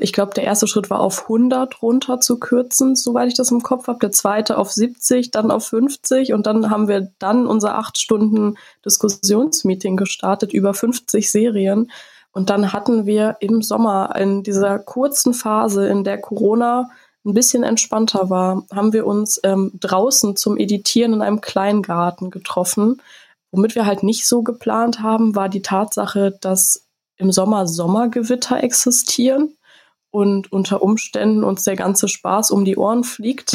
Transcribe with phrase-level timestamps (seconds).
[0.00, 3.62] Ich glaube, der erste Schritt war auf 100 runter zu kürzen, soweit ich das im
[3.62, 3.98] Kopf habe.
[4.00, 8.56] Der zweite auf 70, dann auf 50 und dann haben wir dann unser acht Stunden
[8.84, 11.90] Diskussionsmeeting gestartet über 50 Serien.
[12.32, 16.90] Und dann hatten wir im Sommer in dieser kurzen Phase, in der Corona
[17.24, 23.02] ein bisschen entspannter war, haben wir uns ähm, draußen zum Editieren in einem Kleingarten getroffen.
[23.50, 26.86] Womit wir halt nicht so geplant haben, war die Tatsache, dass
[27.16, 29.57] im Sommer Sommergewitter existieren
[30.10, 33.52] und unter Umständen uns der ganze Spaß um die Ohren fliegt.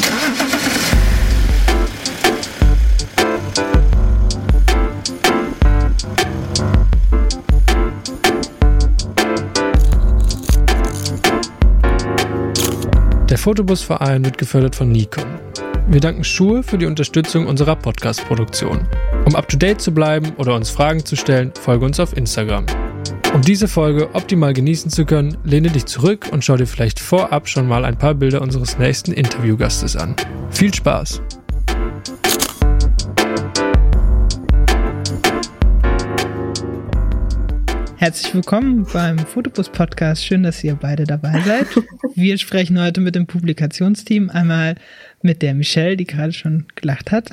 [13.30, 15.24] Der Fotobusverein wird gefördert von Nikon.
[15.88, 18.86] Wir danken Schuhe für die Unterstützung unserer Podcast-Produktion.
[19.26, 22.66] Um up to date zu bleiben oder uns Fragen zu stellen, folge uns auf Instagram.
[23.34, 27.48] Um diese Folge optimal genießen zu können, lehne dich zurück und schau dir vielleicht vorab
[27.48, 30.14] schon mal ein paar Bilder unseres nächsten Interviewgastes an.
[30.50, 31.20] Viel Spaß!
[37.96, 40.24] Herzlich willkommen beim Fotobus Podcast.
[40.24, 41.66] Schön, dass ihr beide dabei seid.
[42.14, 44.30] Wir sprechen heute mit dem Publikationsteam.
[44.30, 44.76] Einmal
[45.22, 47.30] mit der Michelle, die gerade schon gelacht hat.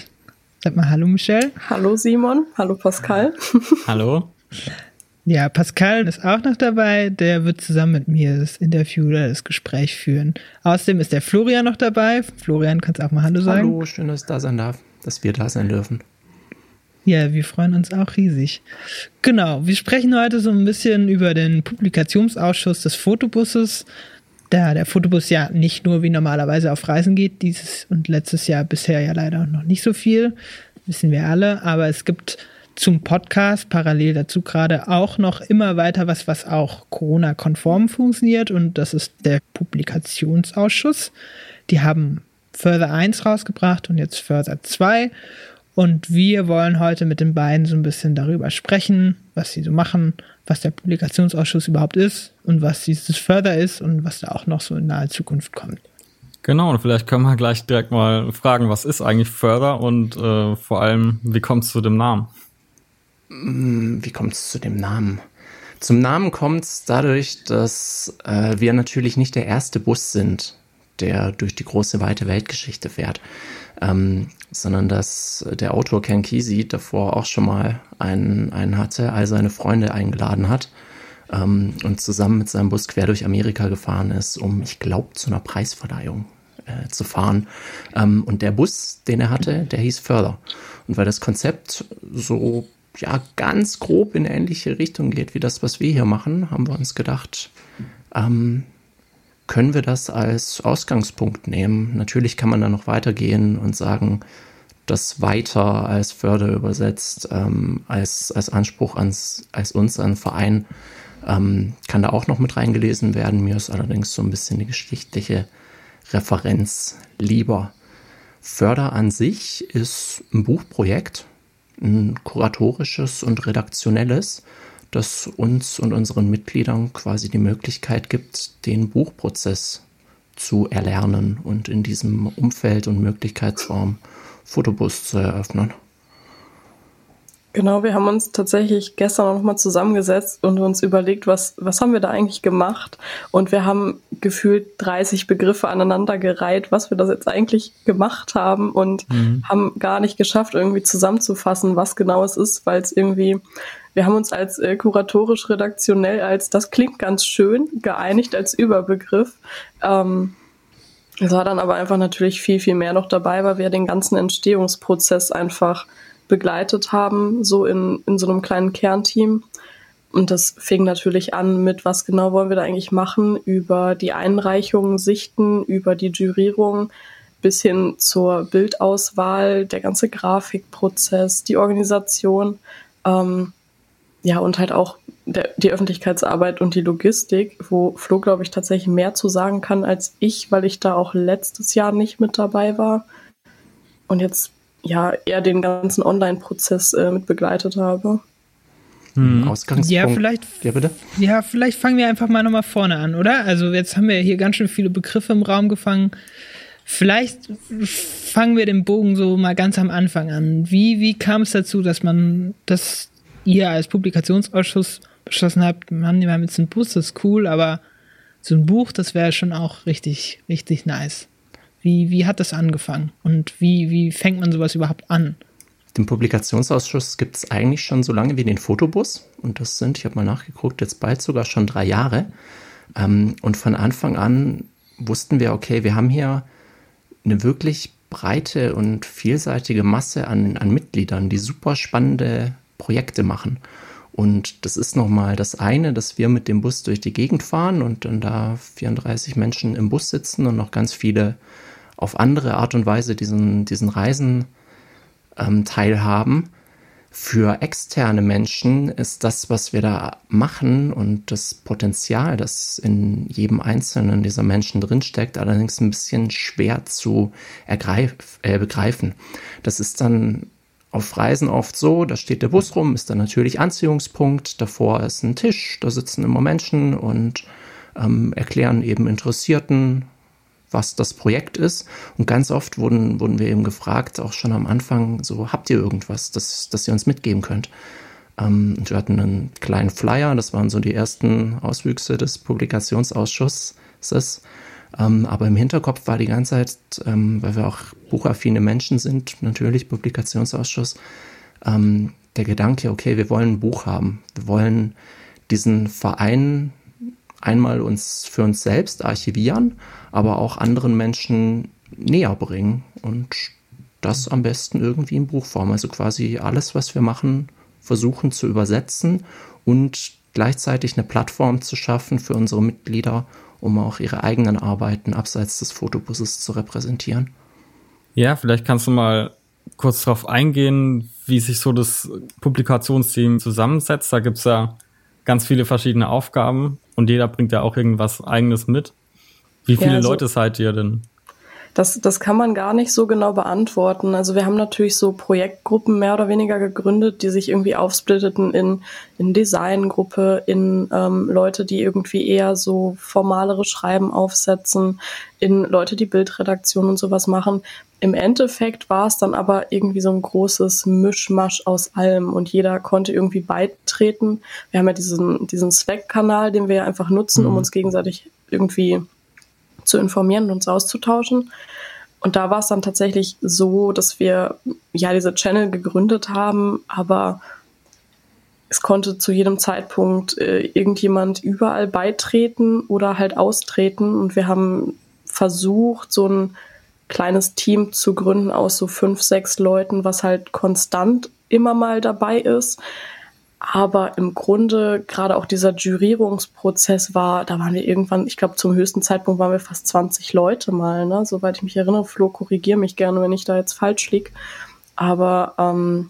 [0.64, 1.52] Sag mal Hallo, Michelle.
[1.70, 2.48] Hallo, Simon.
[2.58, 3.36] Hallo, Pascal.
[3.86, 4.31] Hallo.
[5.25, 7.09] Ja, Pascal ist auch noch dabei.
[7.09, 10.33] Der wird zusammen mit mir das Interview oder das Gespräch führen.
[10.64, 12.23] Außerdem ist der Florian noch dabei.
[12.23, 13.67] Florian, kannst auch mal Hallo sagen.
[13.67, 15.99] Hallo, schön, dass ich da sein darf, dass wir da sein dürfen.
[17.05, 18.61] Ja, wir freuen uns auch riesig.
[19.22, 23.86] Genau, wir sprechen heute so ein bisschen über den Publikationsausschuss des Fotobusses.
[24.49, 28.64] Da der Fotobus ja nicht nur wie normalerweise auf Reisen geht, dieses und letztes Jahr
[28.64, 30.33] bisher ja leider noch nicht so viel,
[30.86, 32.38] wissen wir alle, aber es gibt
[32.75, 38.77] zum Podcast parallel dazu gerade auch noch immer weiter was, was auch Corona-konform funktioniert und
[38.77, 41.11] das ist der Publikationsausschuss.
[41.69, 42.22] Die haben
[42.53, 45.11] Further 1 rausgebracht und jetzt Further 2
[45.75, 49.71] und wir wollen heute mit den beiden so ein bisschen darüber sprechen, was sie so
[49.71, 50.14] machen,
[50.45, 54.61] was der Publikationsausschuss überhaupt ist und was dieses Further ist und was da auch noch
[54.61, 55.80] so in naher Zukunft kommt.
[56.43, 60.55] Genau, und vielleicht können wir gleich direkt mal fragen, was ist eigentlich Further und äh,
[60.55, 62.27] vor allem, wie kommt es zu dem Namen?
[63.31, 65.21] Mm, wie kommt es zu dem Namen?
[65.80, 70.55] Zum Namen kommt es dadurch, dass äh, wir natürlich nicht der erste Bus sind,
[70.99, 73.21] der durch die große weite Weltgeschichte fährt,
[73.81, 79.25] ähm, sondern dass der Autor Ken Kesey davor auch schon mal einen, einen hatte, all
[79.25, 80.69] seine Freunde eingeladen hat
[81.31, 85.27] ähm, und zusammen mit seinem Bus quer durch Amerika gefahren ist, um, ich glaube, zu
[85.27, 86.25] einer Preisverleihung
[86.65, 87.48] äh, zu fahren.
[87.95, 90.37] Ähm, und der Bus, den er hatte, der hieß Further.
[90.87, 92.67] Und weil das Konzept so
[92.98, 96.78] ja ganz grob in ähnliche Richtung geht wie das, was wir hier machen, haben wir
[96.78, 97.50] uns gedacht,
[98.14, 98.64] ähm,
[99.48, 101.96] können wir das als Ausgangspunkt nehmen.
[101.96, 104.22] Natürlich kann man da noch weitergehen und sagen,
[104.86, 110.66] das weiter als Förder übersetzt, ähm, als, als Anspruch ans, als uns, an Verein,
[111.26, 113.44] ähm, kann da auch noch mit reingelesen werden.
[113.44, 115.48] Mir ist allerdings so ein bisschen die geschichtliche
[116.12, 117.73] Referenz lieber.
[118.42, 121.26] Förder an sich ist ein Buchprojekt,
[121.81, 124.43] ein kuratorisches und redaktionelles,
[124.92, 129.81] das uns und unseren Mitgliedern quasi die Möglichkeit gibt, den Buchprozess
[130.36, 133.97] zu erlernen und in diesem Umfeld und Möglichkeitsraum
[134.44, 135.74] Fotobus zu eröffnen.
[137.54, 141.92] Genau, wir haben uns tatsächlich gestern noch mal zusammengesetzt und uns überlegt, was, was haben
[141.92, 142.98] wir da eigentlich gemacht?
[143.31, 149.10] Und wir haben gefühlt 30 Begriffe aneinandergereiht, was wir das jetzt eigentlich gemacht haben und
[149.10, 149.44] mhm.
[149.50, 153.42] haben gar nicht geschafft, irgendwie zusammenzufassen, was genau es ist, weil es irgendwie,
[153.94, 159.34] wir haben uns als äh, kuratorisch redaktionell als, das klingt ganz schön, geeinigt als Überbegriff.
[159.81, 160.36] Ähm,
[161.19, 164.16] es war dann aber einfach natürlich viel, viel mehr noch dabei, weil wir den ganzen
[164.16, 165.86] Entstehungsprozess einfach
[166.31, 169.44] begleitet haben, so in, in so einem kleinen Kernteam.
[170.13, 174.13] Und das fing natürlich an mit, was genau wollen wir da eigentlich machen, über die
[174.13, 176.89] Einreichungen, Sichten, über die Jurierung
[177.42, 182.60] bis hin zur Bildauswahl, der ganze Grafikprozess, die Organisation,
[183.06, 183.51] ähm,
[184.24, 188.88] ja, und halt auch der, die Öffentlichkeitsarbeit und die Logistik, wo Flo, glaube ich, tatsächlich
[188.88, 192.77] mehr zu sagen kann als ich, weil ich da auch letztes Jahr nicht mit dabei
[192.77, 193.06] war.
[194.07, 194.51] Und jetzt
[194.83, 198.19] ja eher den ganzen Online-Prozess äh, mit begleitet habe.
[199.16, 199.48] Hm.
[199.48, 199.92] Ausgangspunkt.
[199.92, 200.89] Ja, vielleicht, ja, bitte?
[201.18, 203.44] ja, vielleicht fangen wir einfach mal nochmal vorne an, oder?
[203.45, 206.12] Also jetzt haben wir hier ganz schön viele Begriffe im Raum gefangen.
[206.86, 207.50] Vielleicht
[207.83, 210.69] fangen wir den Bogen so mal ganz am Anfang an.
[210.72, 213.10] Wie, wie kam es dazu, dass man, dass
[213.45, 217.80] ihr als Publikationsausschuss beschlossen habt, man, wir haben jetzt einen Bus, das ist cool, aber
[218.42, 221.27] so ein Buch, das wäre schon auch richtig, richtig nice.
[221.81, 225.36] Wie, wie hat das angefangen und wie, wie fängt man sowas überhaupt an?
[225.98, 229.28] Den Publikationsausschuss gibt es eigentlich schon so lange wie den Fotobus.
[229.42, 232.28] Und das sind, ich habe mal nachgeguckt, jetzt bald sogar schon drei Jahre.
[232.95, 234.66] Ähm, und von Anfang an
[234.98, 236.44] wussten wir, okay, wir haben hier
[237.25, 243.60] eine wirklich breite und vielseitige Masse an, an Mitgliedern, die super spannende Projekte machen.
[244.12, 247.81] Und das ist nochmal das eine, dass wir mit dem Bus durch die Gegend fahren
[247.81, 251.36] und dann da 34 Menschen im Bus sitzen und noch ganz viele
[252.01, 254.45] auf andere Art und Weise diesen, diesen Reisen
[255.38, 256.50] ähm, teilhaben.
[257.13, 263.59] Für externe Menschen ist das, was wir da machen und das Potenzial, das in jedem
[263.59, 267.33] einzelnen dieser Menschen drinsteckt, allerdings ein bisschen schwer zu
[267.68, 269.13] ergreif, äh, begreifen.
[269.62, 270.48] Das ist dann
[270.89, 275.24] auf Reisen oft so, da steht der Bus rum, ist dann natürlich Anziehungspunkt, davor ist
[275.24, 277.45] ein Tisch, da sitzen immer Menschen und
[277.95, 280.06] ähm, erklären eben Interessierten,
[280.72, 281.86] was das Projekt ist.
[282.18, 285.78] Und ganz oft wurden, wurden wir eben gefragt, auch schon am Anfang, so habt ihr
[285.78, 287.70] irgendwas, das, das ihr uns mitgeben könnt?
[288.38, 294.42] Ähm, wir hatten einen kleinen Flyer, das waren so die ersten Auswüchse des Publikationsausschusses.
[294.98, 297.80] Ähm, aber im Hinterkopf war die ganze Zeit, ähm, weil wir auch
[298.10, 300.96] buchaffine Menschen sind, natürlich Publikationsausschuss,
[301.66, 304.24] ähm, der Gedanke, okay, wir wollen ein Buch haben.
[304.36, 304.96] Wir wollen
[305.50, 306.72] diesen Verein
[307.42, 309.78] einmal uns für uns selbst archivieren,
[310.12, 313.36] aber auch anderen Menschen näher bringen und
[314.02, 315.72] das am besten irgendwie in Buchform.
[315.72, 317.50] Also quasi alles, was wir machen,
[317.80, 319.24] versuchen zu übersetzen
[319.66, 323.26] und gleichzeitig eine Plattform zu schaffen für unsere Mitglieder,
[323.60, 327.32] um auch ihre eigenen Arbeiten abseits des Fotobusses zu repräsentieren.
[328.16, 329.36] Ja, vielleicht kannst du mal
[329.78, 332.10] kurz darauf eingehen, wie sich so das
[332.42, 334.12] Publikationsteam zusammensetzt.
[334.12, 334.78] Da gibt es ja
[335.26, 338.94] ganz viele verschiedene Aufgaben und jeder bringt ja auch irgendwas eigenes mit.
[339.66, 341.02] Wie viele ja, also, Leute seid ihr denn?
[341.74, 344.14] Das, das kann man gar nicht so genau beantworten.
[344.14, 348.82] Also wir haben natürlich so Projektgruppen mehr oder weniger gegründet, die sich irgendwie aufsplitteten in,
[349.18, 355.00] in Designgruppe, in ähm, Leute, die irgendwie eher so formalere Schreiben aufsetzen,
[355.40, 357.64] in Leute, die Bildredaktion und sowas machen.
[358.02, 362.80] Im Endeffekt war es dann aber irgendwie so ein großes Mischmasch aus allem und jeder
[362.80, 364.42] konnte irgendwie beitreten.
[364.72, 367.52] Wir haben ja diesen, diesen Slack-Kanal, den wir ja einfach nutzen, mhm.
[367.52, 369.02] um uns gegenseitig irgendwie
[369.92, 371.52] zu informieren und uns auszutauschen.
[372.20, 374.56] Und da war es dann tatsächlich so, dass wir
[374.94, 377.42] ja diese Channel gegründet haben, aber
[378.70, 384.16] es konnte zu jedem Zeitpunkt äh, irgendjemand überall beitreten oder halt austreten.
[384.16, 386.56] Und wir haben versucht, so ein
[387.10, 392.40] kleines Team zu gründen aus so fünf, sechs Leuten, was halt konstant immer mal dabei
[392.40, 392.80] ist.
[393.63, 398.74] Aber im Grunde, gerade auch dieser Jurierungsprozess war, da waren wir irgendwann, ich glaube, zum
[398.74, 401.24] höchsten Zeitpunkt waren wir fast 20 Leute mal, ne?
[401.28, 404.34] Soweit ich mich erinnere, Flo, korrigiere mich gerne, wenn ich da jetzt falsch lieg.
[404.96, 406.10] Aber ähm,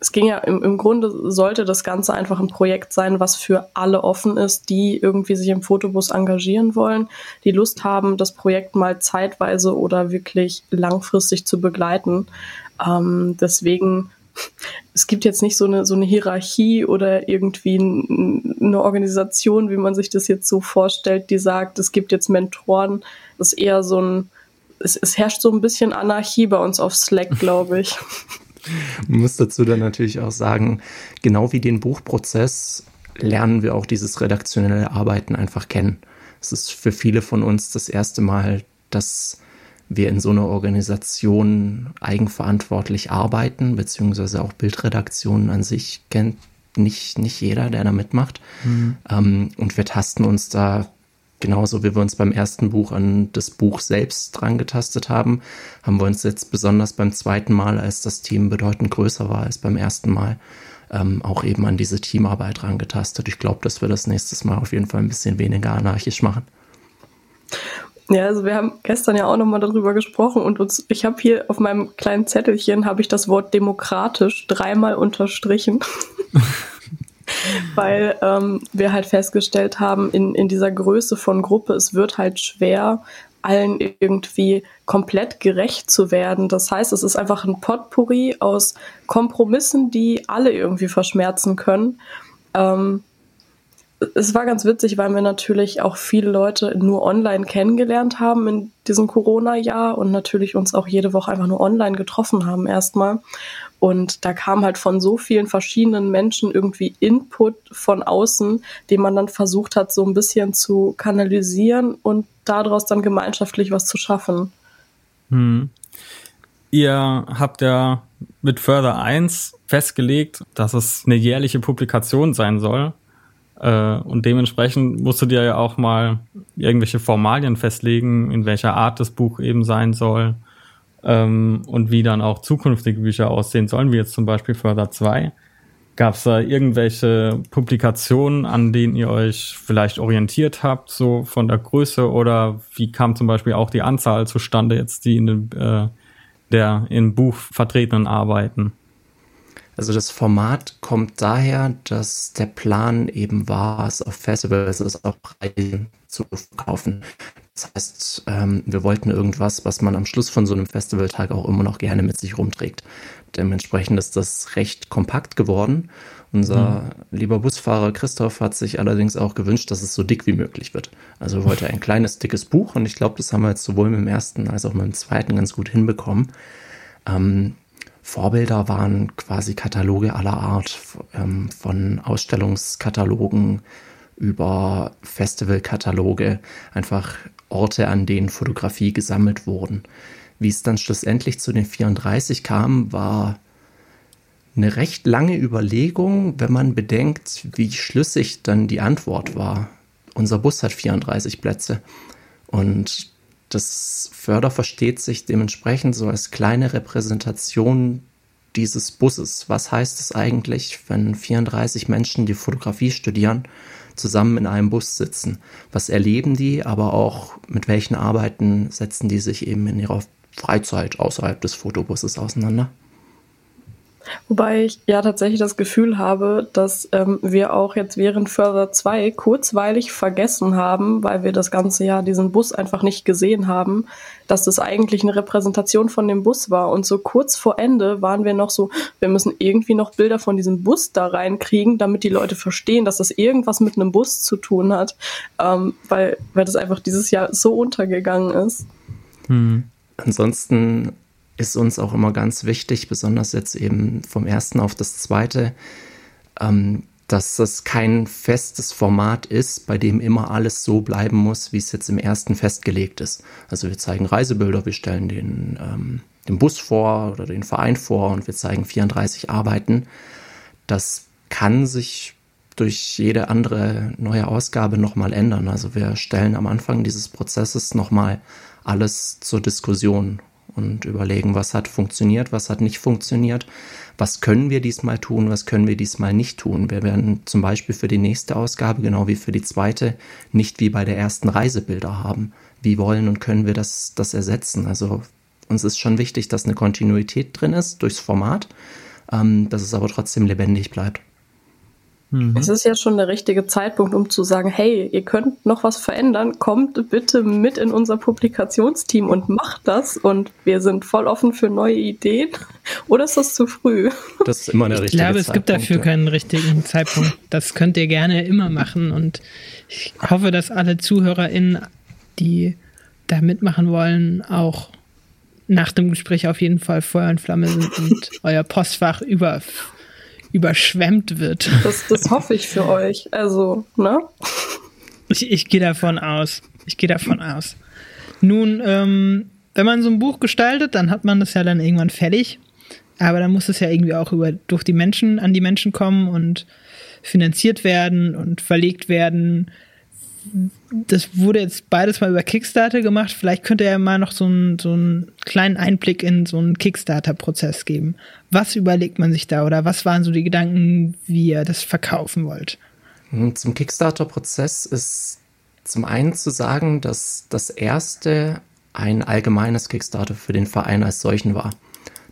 [0.00, 3.68] es ging ja im, im Grunde sollte das Ganze einfach ein Projekt sein, was für
[3.72, 7.08] alle offen ist, die irgendwie sich im Fotobus engagieren wollen,
[7.44, 12.26] die Lust haben, das Projekt mal zeitweise oder wirklich langfristig zu begleiten.
[12.84, 14.10] Ähm, deswegen
[14.94, 19.94] es gibt jetzt nicht so eine, so eine Hierarchie oder irgendwie eine Organisation, wie man
[19.94, 23.04] sich das jetzt so vorstellt, die sagt, es gibt jetzt Mentoren.
[23.38, 24.30] Das ist eher so ein,
[24.78, 27.96] es, es herrscht so ein bisschen Anarchie bei uns auf Slack, glaube ich.
[29.08, 30.80] Man muss dazu dann natürlich auch sagen,
[31.22, 32.84] genau wie den Buchprozess
[33.16, 35.98] lernen wir auch dieses redaktionelle Arbeiten einfach kennen.
[36.40, 39.38] Es ist für viele von uns das erste Mal, dass
[39.88, 46.36] wir in so einer Organisation eigenverantwortlich arbeiten, beziehungsweise auch Bildredaktionen an sich kennt
[46.76, 48.40] nicht, nicht jeder, der da mitmacht.
[48.64, 48.96] Mhm.
[49.08, 50.90] Ähm, und wir tasten uns da
[51.40, 55.42] genauso wie wir uns beim ersten Buch an das Buch selbst dran getastet haben,
[55.82, 59.58] haben wir uns jetzt besonders beim zweiten Mal, als das Team bedeutend größer war als
[59.58, 60.38] beim ersten Mal,
[60.90, 63.28] ähm, auch eben an diese Teamarbeit dran getastet.
[63.28, 66.44] Ich glaube, dass wir das nächstes Mal auf jeden Fall ein bisschen weniger anarchisch machen.
[68.10, 71.46] Ja, also wir haben gestern ja auch nochmal darüber gesprochen und uns, ich habe hier
[71.48, 75.80] auf meinem kleinen Zettelchen habe ich das Wort demokratisch dreimal unterstrichen.
[77.74, 82.38] Weil ähm, wir halt festgestellt haben, in, in dieser Größe von Gruppe, es wird halt
[82.38, 83.02] schwer,
[83.40, 86.48] allen irgendwie komplett gerecht zu werden.
[86.48, 88.74] Das heißt, es ist einfach ein Potpourri aus
[89.06, 92.00] Kompromissen, die alle irgendwie verschmerzen können.
[92.54, 93.02] Ähm,
[94.14, 98.72] es war ganz witzig, weil wir natürlich auch viele Leute nur online kennengelernt haben in
[98.86, 103.20] diesem Corona-Jahr und natürlich uns auch jede Woche einfach nur online getroffen haben erstmal.
[103.78, 109.14] Und da kam halt von so vielen verschiedenen Menschen irgendwie Input von außen, den man
[109.14, 114.52] dann versucht hat, so ein bisschen zu kanalisieren und daraus dann gemeinschaftlich was zu schaffen.
[115.30, 115.70] Hm.
[116.70, 118.02] Ihr habt ja
[118.42, 122.92] mit Further 1 festgelegt, dass es eine jährliche Publikation sein soll.
[123.60, 126.20] Äh, und dementsprechend musstet ihr ja auch mal
[126.56, 130.34] irgendwelche Formalien festlegen, in welcher Art das Buch eben sein soll
[131.02, 135.32] ähm, und wie dann auch zukünftige Bücher aussehen sollen, wie jetzt zum Beispiel Further 2.
[135.96, 141.58] Gab es da irgendwelche Publikationen, an denen ihr euch vielleicht orientiert habt, so von der
[141.58, 145.88] Größe oder wie kam zum Beispiel auch die Anzahl zustande jetzt, die in dem, äh,
[146.50, 148.72] der im Buch vertretenen Arbeiten?
[149.76, 155.16] Also das Format kommt daher, dass der Plan eben war, es auf Festivals, es auf
[155.22, 157.02] Preisen zu verkaufen.
[157.54, 161.48] Das heißt, ähm, wir wollten irgendwas, was man am Schluss von so einem Festivaltag auch
[161.48, 162.82] immer noch gerne mit sich rumträgt.
[163.36, 165.90] Dementsprechend ist das recht kompakt geworden.
[166.32, 166.90] Unser mhm.
[167.16, 170.90] lieber Busfahrer Christoph hat sich allerdings auch gewünscht, dass es so dick wie möglich wird.
[171.20, 173.88] Also er wollte ein kleines, dickes Buch und ich glaube, das haben wir jetzt sowohl
[173.90, 176.32] mit dem ersten als auch mit dem zweiten ganz gut hinbekommen.
[177.06, 177.54] Ähm,
[178.06, 180.78] Vorbilder waren quasi Kataloge aller Art,
[181.14, 183.62] ähm, von Ausstellungskatalogen
[184.16, 186.38] über Festivalkataloge,
[186.74, 187.16] einfach
[187.48, 189.84] Orte, an denen Fotografie gesammelt wurden.
[190.38, 193.40] Wie es dann schlussendlich zu den 34 kam, war
[194.54, 199.70] eine recht lange Überlegung, wenn man bedenkt, wie schlüssig dann die Antwort war.
[200.14, 201.80] Unser Bus hat 34 Plätze
[202.48, 203.13] und
[203.48, 208.02] das Förder versteht sich dementsprechend so als kleine Repräsentation
[208.56, 209.48] dieses Busses.
[209.48, 213.44] Was heißt es eigentlich, wenn 34 Menschen, die Fotografie studieren,
[213.96, 215.38] zusammen in einem Bus sitzen?
[215.72, 220.98] Was erleben die, aber auch mit welchen Arbeiten setzen die sich eben in ihrer Freizeit
[220.98, 222.70] außerhalb des Fotobusses auseinander?
[224.28, 229.10] Wobei ich ja tatsächlich das Gefühl habe, dass ähm, wir auch jetzt während Further 2
[229.12, 233.86] kurzweilig vergessen haben, weil wir das ganze Jahr diesen Bus einfach nicht gesehen haben,
[234.26, 236.70] dass das eigentlich eine Repräsentation von dem Bus war.
[236.70, 238.70] Und so kurz vor Ende waren wir noch so,
[239.00, 242.98] wir müssen irgendwie noch Bilder von diesem Bus da reinkriegen, damit die Leute verstehen, dass
[242.98, 244.96] das irgendwas mit einem Bus zu tun hat,
[245.38, 248.66] ähm, weil, weil das einfach dieses Jahr so untergegangen ist.
[249.26, 249.64] Hm.
[249.96, 250.92] Ansonsten
[251.36, 255.54] ist uns auch immer ganz wichtig, besonders jetzt eben vom ersten auf das zweite,
[256.40, 261.58] ähm, dass das kein festes Format ist, bei dem immer alles so bleiben muss, wie
[261.58, 263.22] es jetzt im ersten festgelegt ist.
[263.48, 268.10] Also wir zeigen Reisebilder, wir stellen den, ähm, den Bus vor oder den Verein vor
[268.10, 269.86] und wir zeigen 34 Arbeiten.
[270.66, 272.14] Das kann sich
[272.56, 275.48] durch jede andere neue Ausgabe nochmal ändern.
[275.48, 278.20] Also wir stellen am Anfang dieses Prozesses nochmal
[278.62, 280.20] alles zur Diskussion
[280.56, 283.46] und überlegen, was hat funktioniert, was hat nicht funktioniert,
[283.98, 286.70] was können wir diesmal tun, was können wir diesmal nicht tun.
[286.70, 289.96] Wir werden zum Beispiel für die nächste Ausgabe, genau wie für die zweite,
[290.32, 292.32] nicht wie bei der ersten Reisebilder haben.
[292.62, 294.66] Wie wollen und können wir das, das ersetzen?
[294.66, 295.02] Also
[295.48, 298.48] uns ist schon wichtig, dass eine Kontinuität drin ist durchs Format,
[299.12, 301.00] ähm, dass es aber trotzdem lebendig bleibt.
[302.14, 302.36] Mhm.
[302.36, 305.78] Es ist ja schon der richtige Zeitpunkt, um zu sagen, hey, ihr könnt noch was
[305.78, 311.32] verändern, kommt bitte mit in unser Publikationsteam und macht das und wir sind voll offen
[311.32, 312.28] für neue Ideen.
[312.86, 313.90] Oder ist das zu früh?
[314.24, 315.18] Das ist immer der richtige Zeitpunkt.
[315.18, 317.18] Ich glaube, es gibt dafür keinen richtigen Zeitpunkt.
[317.30, 319.20] Das könnt ihr gerne immer machen und
[319.68, 321.58] ich hoffe, dass alle ZuhörerInnen,
[322.20, 322.56] die
[323.08, 324.70] da mitmachen wollen, auch
[325.48, 329.42] nach dem Gespräch auf jeden Fall Feuer und Flamme sind und euer Postfach über
[330.34, 331.48] überschwemmt wird.
[331.62, 333.08] Das, das hoffe ich für euch.
[333.12, 334.00] Also, ne?
[335.08, 336.42] Ich, ich gehe davon aus.
[336.66, 337.56] Ich gehe davon aus.
[338.20, 341.88] Nun, ähm, wenn man so ein Buch gestaltet, dann hat man das ja dann irgendwann
[341.88, 342.40] fertig.
[342.98, 346.08] Aber dann muss es ja irgendwie auch über, durch die Menschen an die Menschen kommen
[346.08, 346.46] und
[347.02, 349.52] finanziert werden und verlegt werden
[350.70, 353.12] das wurde jetzt beides mal über Kickstarter gemacht.
[353.12, 357.64] Vielleicht könnte er mal noch so einen, so einen kleinen Einblick in so einen Kickstarter-Prozess
[357.64, 357.96] geben.
[358.34, 362.26] Was überlegt man sich da oder was waren so die Gedanken, wie ihr das verkaufen
[362.26, 362.58] wollt?
[363.10, 365.20] Hm, zum Kickstarter-Prozess ist
[365.62, 368.40] zum einen zu sagen, dass das erste
[368.72, 371.50] ein allgemeines Kickstarter für den Verein als solchen war.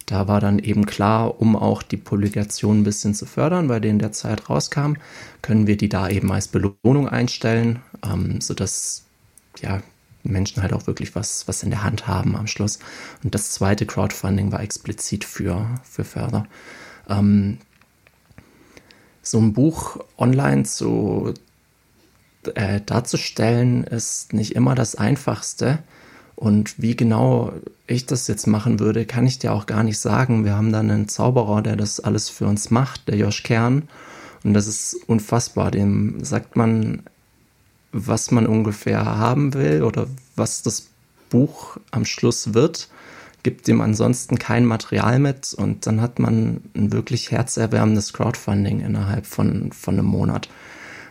[0.07, 3.89] Da war dann eben klar, um auch die Publikation ein bisschen zu fördern, weil die
[3.89, 4.95] in der Zeit rauskam,
[5.43, 9.07] können wir die da eben als Belohnung einstellen, ähm, sodass
[9.61, 9.83] ja,
[10.23, 12.79] Menschen halt auch wirklich was, was in der Hand haben am Schluss.
[13.23, 16.47] Und das zweite Crowdfunding war explizit für, für Förder.
[17.09, 17.59] Ähm,
[19.23, 21.35] so ein Buch online zu,
[22.55, 25.79] äh, darzustellen, ist nicht immer das Einfachste.
[26.35, 27.53] Und wie genau
[27.87, 30.45] ich das jetzt machen würde, kann ich dir auch gar nicht sagen.
[30.45, 33.89] Wir haben dann einen Zauberer, der das alles für uns macht, der Josh Kern.
[34.43, 35.71] Und das ist unfassbar.
[35.71, 37.05] Dem sagt man,
[37.93, 40.89] was man ungefähr haben will oder was das
[41.31, 42.89] Buch am Schluss wird,
[43.43, 49.27] gibt ihm ansonsten kein Material mit und dann hat man ein wirklich herzerwärmendes Crowdfunding innerhalb
[49.27, 50.49] von, von einem Monat.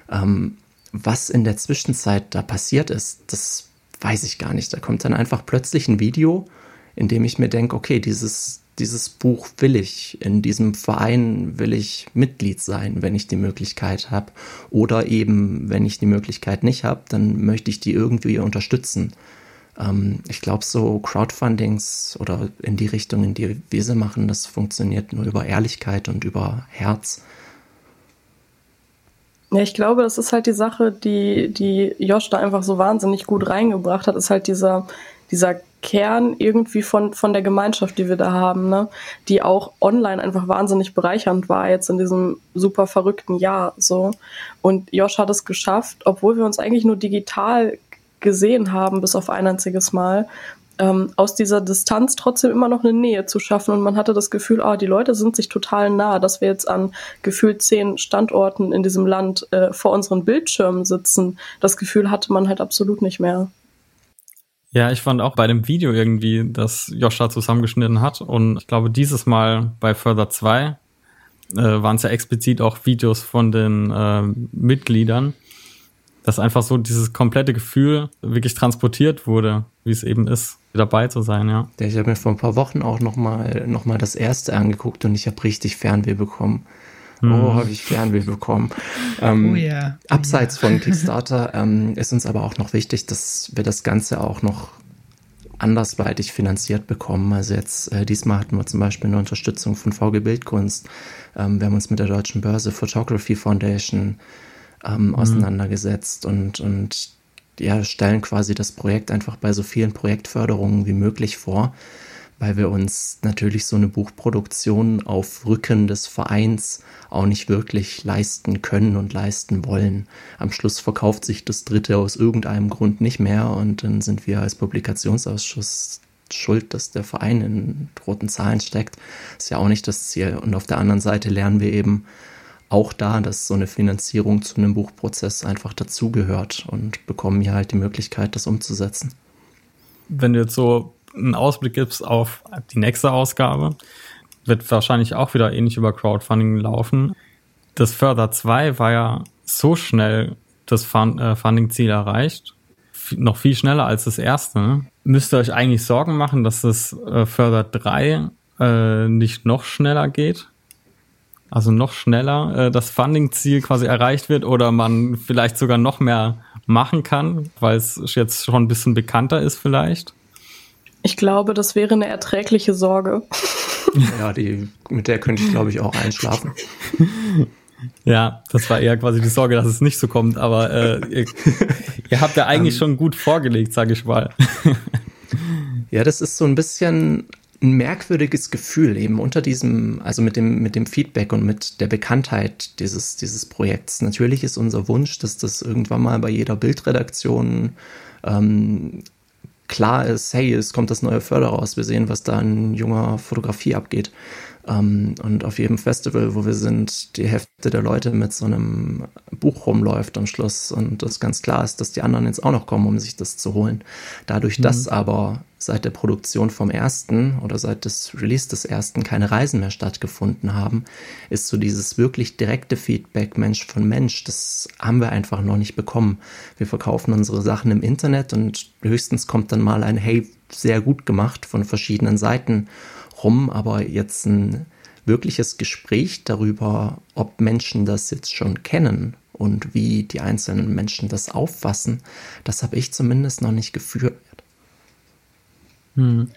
[0.09, 0.57] Ähm,
[0.91, 3.69] was in der Zwischenzeit da passiert ist, das
[4.01, 4.73] weiß ich gar nicht.
[4.73, 6.47] Da kommt dann einfach plötzlich ein Video,
[6.95, 11.71] in dem ich mir denke, okay, dieses, dieses Buch will ich, in diesem Verein will
[11.71, 14.31] ich Mitglied sein, wenn ich die Möglichkeit habe.
[14.71, 19.13] Oder eben, wenn ich die Möglichkeit nicht habe, dann möchte ich die irgendwie unterstützen.
[19.79, 24.47] Ähm, ich glaube, so Crowdfundings oder in die Richtung, in die wir sie machen, das
[24.47, 27.21] funktioniert nur über Ehrlichkeit und über Herz.
[29.51, 33.27] Ja, ich glaube, das ist halt die Sache, die, die Josh da einfach so wahnsinnig
[33.27, 34.87] gut reingebracht hat, ist halt dieser,
[35.29, 38.87] dieser Kern irgendwie von, von der Gemeinschaft, die wir da haben, ne?
[39.27, 44.11] die auch online einfach wahnsinnig bereichernd war jetzt in diesem super verrückten Jahr so.
[44.61, 47.77] Und Josh hat es geschafft, obwohl wir uns eigentlich nur digital
[48.19, 50.27] gesehen haben, bis auf ein einziges Mal,
[50.81, 53.73] ähm, aus dieser Distanz trotzdem immer noch eine Nähe zu schaffen.
[53.73, 56.67] Und man hatte das Gefühl, oh, die Leute sind sich total nah, dass wir jetzt
[56.67, 61.37] an gefühlt zehn Standorten in diesem Land äh, vor unseren Bildschirmen sitzen.
[61.59, 63.49] Das Gefühl hatte man halt absolut nicht mehr.
[64.73, 68.21] Ja, ich fand auch bei dem Video irgendwie, das Joscha zusammengeschnitten hat.
[68.21, 70.75] Und ich glaube, dieses Mal bei Further 2 äh,
[71.55, 74.21] waren es ja explizit auch Videos von den äh,
[74.53, 75.33] Mitgliedern,
[76.23, 81.21] dass einfach so dieses komplette Gefühl wirklich transportiert wurde, wie es eben ist dabei zu
[81.21, 81.67] sein, ja.
[81.79, 85.15] Ich habe mir vor ein paar Wochen auch nochmal noch mal das erste angeguckt und
[85.15, 86.65] ich habe richtig Fernweh bekommen.
[87.21, 87.31] Mhm.
[87.33, 88.71] Oh, habe ich Fernweh bekommen.
[89.21, 89.97] Ähm, oh yeah.
[90.03, 90.69] Oh abseits yeah.
[90.69, 94.69] von Kickstarter ähm, ist uns aber auch noch wichtig, dass wir das Ganze auch noch
[95.59, 97.31] andersweitig finanziert bekommen.
[97.33, 100.89] Also jetzt äh, diesmal hatten wir zum Beispiel eine Unterstützung von VG Bildkunst.
[101.35, 104.19] Ähm, wir haben uns mit der Deutschen Börse Photography Foundation
[104.83, 105.15] ähm, mhm.
[105.15, 107.11] auseinandergesetzt und, und
[107.59, 111.75] ja, stellen quasi das Projekt einfach bei so vielen Projektförderungen wie möglich vor,
[112.41, 118.63] weil wir uns natürlich so eine Buchproduktion auf Rücken des Vereins auch nicht wirklich leisten
[118.63, 120.07] können und leisten wollen.
[120.39, 124.41] Am Schluss verkauft sich das dritte aus irgendeinem Grund nicht mehr und dann sind wir
[124.41, 126.01] als Publikationsausschuss
[126.33, 128.97] schuld, dass der Verein in roten Zahlen steckt.
[129.37, 130.35] Ist ja auch nicht das Ziel.
[130.41, 132.05] Und auf der anderen Seite lernen wir eben,
[132.69, 137.73] auch da, dass so eine Finanzierung zu einem Buchprozess einfach dazugehört und bekommen hier halt
[137.73, 139.13] die Möglichkeit, das umzusetzen.
[140.07, 143.75] Wenn du jetzt so einen Ausblick gibst auf die nächste Ausgabe,
[144.45, 147.15] wird wahrscheinlich auch wieder ähnlich über Crowdfunding laufen.
[147.75, 152.55] Das Förder 2 war ja so schnell das äh, Funding-Ziel erreicht,
[153.17, 154.59] noch viel schneller als das erste.
[154.59, 154.85] Ne?
[155.03, 160.07] Müsst ihr euch eigentlich Sorgen machen, dass das äh, Förder 3 äh, nicht noch schneller
[160.07, 160.47] geht?
[161.51, 166.37] also noch schneller äh, das Funding-Ziel quasi erreicht wird oder man vielleicht sogar noch mehr
[166.65, 170.13] machen kann, weil es jetzt schon ein bisschen bekannter ist vielleicht?
[171.03, 173.23] Ich glaube, das wäre eine erträgliche Sorge.
[174.19, 176.53] Ja, die, mit der könnte ich, glaube ich, auch einschlafen.
[178.05, 181.25] Ja, das war eher quasi die Sorge, dass es nicht so kommt, aber äh, ihr,
[182.09, 182.79] ihr habt ja eigentlich ähm.
[182.79, 184.29] schon gut vorgelegt, sage ich mal.
[185.91, 187.25] Ja, das ist so ein bisschen
[187.61, 191.87] ein merkwürdiges Gefühl eben unter diesem, also mit dem, mit dem Feedback und mit der
[191.87, 194.01] Bekanntheit dieses, dieses Projekts.
[194.01, 197.73] Natürlich ist unser Wunsch, dass das irgendwann mal bei jeder Bildredaktion
[198.23, 199.03] ähm,
[199.71, 203.17] klar ist, hey, es kommt das neue Förder raus, wir sehen, was da in junger
[203.17, 204.11] Fotografie abgeht.
[204.67, 209.05] Ähm, und auf jedem Festival, wo wir sind, die Hälfte der Leute mit so einem
[209.31, 212.67] Buch rumläuft am Schluss und das ganz klar ist, dass die anderen jetzt auch noch
[212.67, 213.83] kommen, um sich das zu holen.
[214.27, 214.63] Dadurch, mhm.
[214.63, 219.59] dass aber seit der Produktion vom ersten oder seit des Release des ersten keine Reisen
[219.59, 220.85] mehr stattgefunden haben,
[221.29, 225.75] ist so dieses wirklich direkte Feedback Mensch von Mensch, das haben wir einfach noch nicht
[225.75, 226.17] bekommen.
[226.57, 231.05] Wir verkaufen unsere Sachen im Internet und höchstens kommt dann mal ein Hey, sehr gut
[231.05, 232.67] gemacht von verschiedenen Seiten
[233.23, 234.65] rum, aber jetzt ein
[235.05, 241.29] wirkliches Gespräch darüber, ob Menschen das jetzt schon kennen und wie die einzelnen Menschen das
[241.29, 242.01] auffassen,
[242.43, 244.15] das habe ich zumindest noch nicht geführt.
[245.95, 246.29] Hm.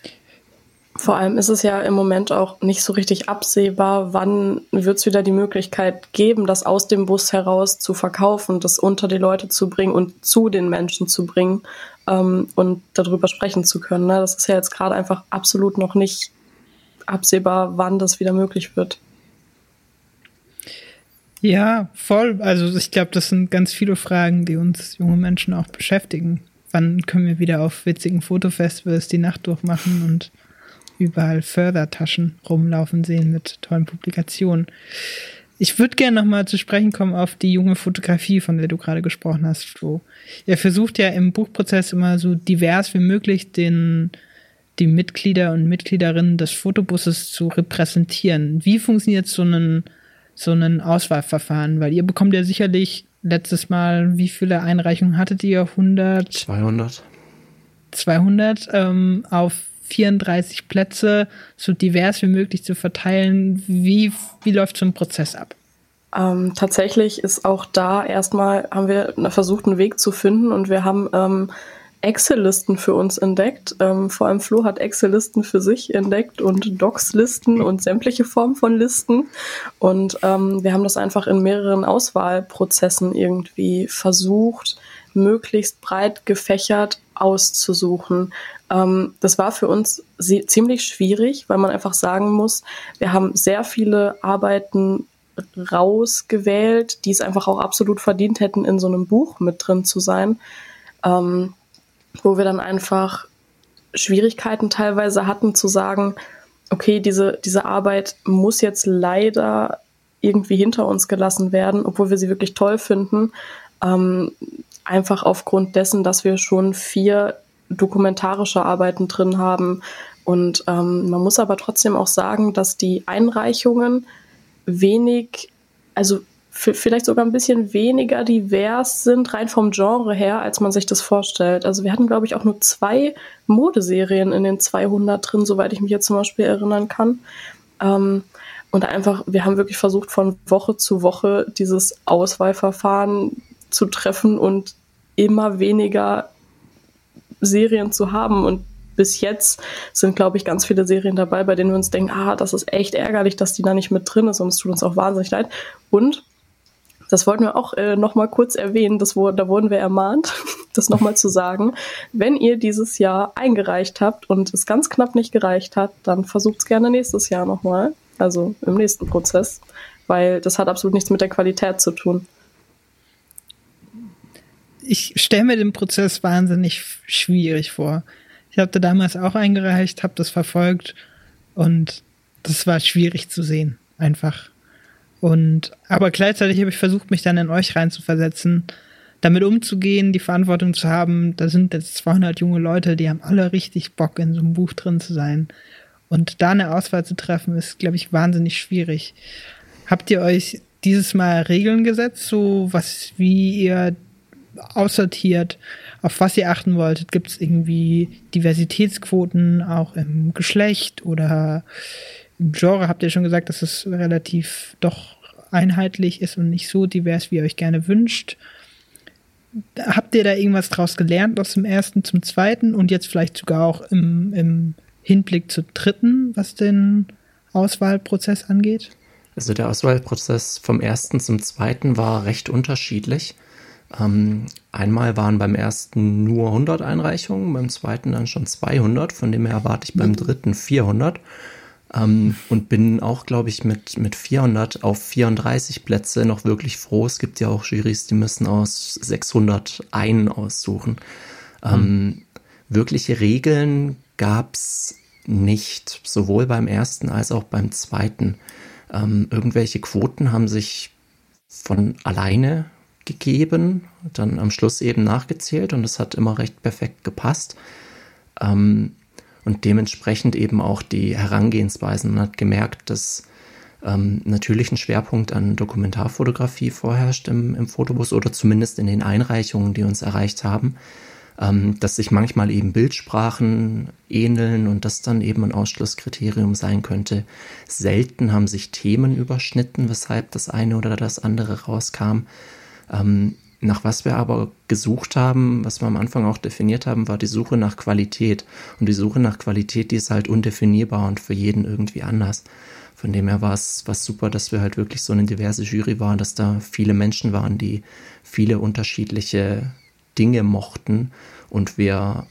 [0.97, 5.07] Vor allem ist es ja im Moment auch nicht so richtig absehbar, wann wird es
[5.07, 9.49] wieder die Möglichkeit geben, das aus dem Bus heraus zu verkaufen, das unter die Leute
[9.49, 11.63] zu bringen und zu den Menschen zu bringen
[12.07, 14.07] ähm, und darüber sprechen zu können.
[14.07, 14.21] Ne?
[14.21, 16.31] Das ist ja jetzt gerade einfach absolut noch nicht
[17.07, 18.99] absehbar, wann das wieder möglich wird.
[21.41, 22.41] Ja, voll.
[22.41, 26.41] Also ich glaube, das sind ganz viele Fragen, die uns junge Menschen auch beschäftigen.
[26.71, 30.33] wann können wir wieder auf witzigen Fotofestivals die Nacht durchmachen und
[30.99, 34.67] überall Fördertaschen rumlaufen sehen mit tollen Publikationen.
[35.59, 39.03] Ich würde gerne nochmal zu sprechen kommen auf die junge Fotografie, von der du gerade
[39.03, 40.01] gesprochen hast, Flo.
[40.47, 44.11] Ihr versucht ja im Buchprozess immer so divers wie möglich den,
[44.79, 48.65] die Mitglieder und Mitgliederinnen des Fotobusses zu repräsentieren.
[48.65, 49.85] Wie funktioniert so ein,
[50.35, 51.81] so ein Auswahlverfahren?
[51.81, 55.63] Weil ihr bekommt ja sicherlich letztes Mal, wie viele Einreichungen hattet ihr?
[55.63, 56.33] 100?
[56.33, 57.03] 200.
[57.93, 63.63] 200 ähm, auf 34 Plätze so divers wie möglich zu verteilen.
[63.67, 65.55] Wie, wie läuft so ein Prozess ab?
[66.17, 70.85] Ähm, tatsächlich ist auch da erstmal, haben wir versucht, einen Weg zu finden und wir
[70.85, 71.51] haben ähm,
[72.05, 73.77] Excel-Listen für uns entdeckt.
[73.81, 78.77] Ähm, vor allem Flo hat Excel-Listen für sich entdeckt und Docs-Listen und sämtliche Formen von
[78.77, 79.29] Listen.
[79.79, 84.77] Und ähm, wir haben das einfach in mehreren Auswahlprozessen irgendwie versucht,
[85.15, 88.35] möglichst breit gefächert auszusuchen.
[88.71, 92.65] Ähm, das war für uns ziemlich schwierig, weil man einfach sagen muss,
[92.99, 95.07] wir haben sehr viele Arbeiten
[95.73, 100.01] rausgewählt, die es einfach auch absolut verdient hätten, in so einem Buch mit drin zu
[100.01, 100.39] sein,
[101.05, 101.55] ähm,
[102.23, 103.27] wo wir dann einfach
[103.95, 106.15] Schwierigkeiten teilweise hatten zu sagen,
[106.71, 109.81] okay, diese, diese Arbeit muss jetzt leider
[110.21, 113.33] irgendwie hinter uns gelassen werden, obwohl wir sie wirklich toll finden.
[113.83, 114.33] Ähm,
[114.85, 117.37] einfach aufgrund dessen, dass wir schon vier
[117.69, 119.83] dokumentarische Arbeiten drin haben.
[120.25, 124.07] Und ähm, man muss aber trotzdem auch sagen, dass die Einreichungen
[124.67, 125.51] wenig,
[125.95, 126.21] also
[126.57, 131.01] vielleicht sogar ein bisschen weniger divers sind, rein vom Genre her, als man sich das
[131.01, 131.67] vorstellt.
[131.67, 133.17] Also wir hatten, glaube ich, auch nur zwei
[133.49, 137.19] Modeserien in den 200 drin, soweit ich mich jetzt zum Beispiel erinnern kann.
[137.81, 138.23] Ähm,
[138.71, 144.75] und einfach, wir haben wirklich versucht, von Woche zu Woche dieses Auswahlverfahren zu treffen und
[145.17, 146.31] immer weniger
[147.41, 148.45] Serien zu haben.
[148.45, 148.65] Und
[148.95, 149.61] bis jetzt
[149.93, 152.73] sind, glaube ich, ganz viele Serien dabei, bei denen wir uns denken, ah, das ist
[152.73, 155.31] echt ärgerlich, dass die da nicht mit drin ist und es tut uns auch wahnsinnig
[155.31, 155.49] leid.
[155.91, 156.23] Und
[157.11, 160.33] das wollten wir auch äh, noch mal kurz erwähnen, das, wo, da wurden wir ermahnt,
[160.75, 161.75] das noch mal zu sagen.
[162.13, 166.59] Wenn ihr dieses Jahr eingereicht habt und es ganz knapp nicht gereicht hat, dann versucht
[166.59, 169.61] es gerne nächstes Jahr noch mal, also im nächsten Prozess,
[170.07, 172.27] weil das hat absolut nichts mit der Qualität zu tun
[174.87, 178.05] ich stelle mir den Prozess wahnsinnig schwierig vor.
[178.51, 180.95] Ich habe da damals auch eingereicht, habe das verfolgt
[181.55, 182.03] und
[182.43, 184.51] das war schwierig zu sehen, einfach.
[185.25, 188.65] Und aber gleichzeitig habe ich versucht, mich dann in euch reinzuversetzen,
[189.23, 191.35] damit umzugehen, die Verantwortung zu haben.
[191.37, 194.75] Da sind jetzt 200 junge Leute, die haben alle richtig Bock, in so einem Buch
[194.75, 195.49] drin zu sein.
[196.11, 199.15] Und da eine Auswahl zu treffen, ist, glaube ich, wahnsinnig schwierig.
[199.87, 203.97] Habt ihr euch dieses Mal Regeln gesetzt, so was, wie ihr
[204.75, 205.57] aussortiert,
[206.03, 207.13] auf was ihr achten wolltet.
[207.13, 211.65] Gibt es irgendwie Diversitätsquoten auch im Geschlecht oder
[212.39, 212.89] Genre?
[212.89, 215.17] Habt ihr schon gesagt, dass es relativ doch
[215.51, 218.37] einheitlich ist und nicht so divers, wie ihr euch gerne wünscht.
[219.79, 223.65] Habt ihr da irgendwas draus gelernt aus dem ersten zum zweiten und jetzt vielleicht sogar
[223.65, 227.07] auch im, im Hinblick zur dritten, was den
[227.53, 228.91] Auswahlprozess angeht?
[229.37, 233.37] Also der Auswahlprozess vom ersten zum zweiten war recht unterschiedlich.
[233.99, 239.47] Ähm, einmal waren beim ersten nur 100 Einreichungen, beim zweiten dann schon 200, von dem
[239.47, 240.17] her erwarte ich beim mhm.
[240.17, 241.21] dritten 400.
[241.95, 247.07] Ähm, und bin auch, glaube ich, mit, mit 400 auf 34 Plätze noch wirklich froh.
[247.07, 250.97] Es gibt ja auch Jurys, die müssen aus 600 einen aussuchen.
[251.63, 252.23] Ähm, mhm.
[252.69, 258.37] wirkliche Regeln gab es nicht, sowohl beim ersten als auch beim zweiten.
[258.93, 260.91] Ähm, irgendwelche Quoten haben sich
[261.49, 262.67] von alleine
[263.05, 267.57] gegeben, dann am Schluss eben nachgezählt und es hat immer recht perfekt gepasst.
[268.41, 268.97] Ähm,
[269.45, 272.15] und dementsprechend eben auch die Herangehensweisen.
[272.15, 273.25] Man hat gemerkt, dass
[273.83, 279.75] ähm, natürlich ein Schwerpunkt an Dokumentarfotografie vorherrscht im, im Fotobus oder zumindest in den Einreichungen,
[279.75, 280.77] die uns erreicht haben.
[281.37, 287.25] Ähm, dass sich manchmal eben Bildsprachen ähneln und das dann eben ein Ausschlusskriterium sein könnte.
[287.67, 292.27] Selten haben sich Themen überschnitten, weshalb das eine oder das andere rauskam.
[292.89, 297.19] Ähm, nach was wir aber gesucht haben, was wir am Anfang auch definiert haben, war
[297.19, 298.45] die Suche nach Qualität.
[298.79, 302.45] Und die Suche nach Qualität, die ist halt undefinierbar und für jeden irgendwie anders.
[302.95, 306.19] Von dem her war es super, dass wir halt wirklich so eine diverse Jury waren,
[306.19, 307.83] dass da viele Menschen waren, die
[308.23, 309.73] viele unterschiedliche
[310.19, 311.11] Dinge mochten
[311.51, 312.27] und wir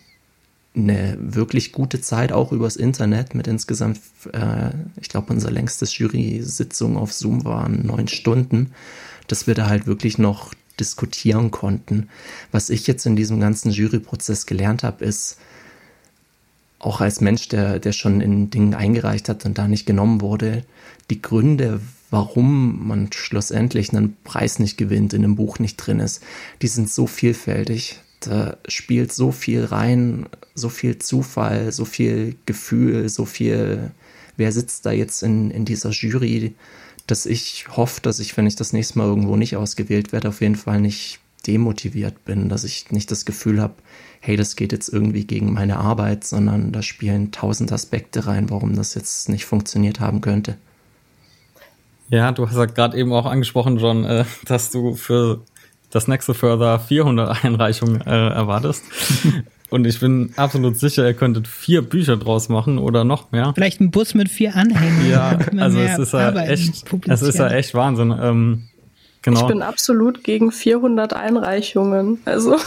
[0.76, 4.00] eine wirklich gute Zeit auch übers Internet mit insgesamt,
[4.32, 8.72] äh, ich glaube, unsere längstes Jury-Sitzung auf Zoom waren neun Stunden
[9.28, 12.10] dass wir da halt wirklich noch diskutieren konnten.
[12.52, 15.38] Was ich jetzt in diesem ganzen Juryprozess gelernt habe, ist,
[16.84, 20.64] auch als Mensch, der, der schon in Dingen eingereicht hat und da nicht genommen wurde,
[21.10, 26.22] die Gründe, warum man schlussendlich einen Preis nicht gewinnt, in einem Buch nicht drin ist,
[26.62, 28.00] die sind so vielfältig.
[28.20, 33.92] Da spielt so viel rein, so viel Zufall, so viel Gefühl, so viel,
[34.38, 36.54] wer sitzt da jetzt in, in dieser Jury,
[37.08, 40.42] dass ich hoffe, dass ich, wenn ich das nächste Mal irgendwo nicht ausgewählt werde, auf
[40.42, 43.76] jeden Fall nicht demotiviert bin, dass ich nicht das Gefühl habe,
[44.22, 48.76] hey, das geht jetzt irgendwie gegen meine Arbeit, sondern da spielen tausend Aspekte rein, warum
[48.76, 50.58] das jetzt nicht funktioniert haben könnte.
[52.10, 55.42] Ja, du hast ja gerade eben auch angesprochen, John, äh, dass du für
[55.90, 58.84] das nächste Further 400 Einreichungen äh, erwartest.
[59.74, 63.54] Und ich bin absolut sicher, ihr könntet vier Bücher draus machen oder noch mehr.
[63.56, 65.10] Vielleicht ein Bus mit vier Anhängern.
[65.10, 68.14] Ja, also es ist ja echt, es ist ja echt Wahnsinn.
[68.22, 68.64] Ähm,
[69.24, 69.40] Genau.
[69.40, 72.20] Ich bin absolut gegen 400 Einreichungen.
[72.26, 72.58] Also.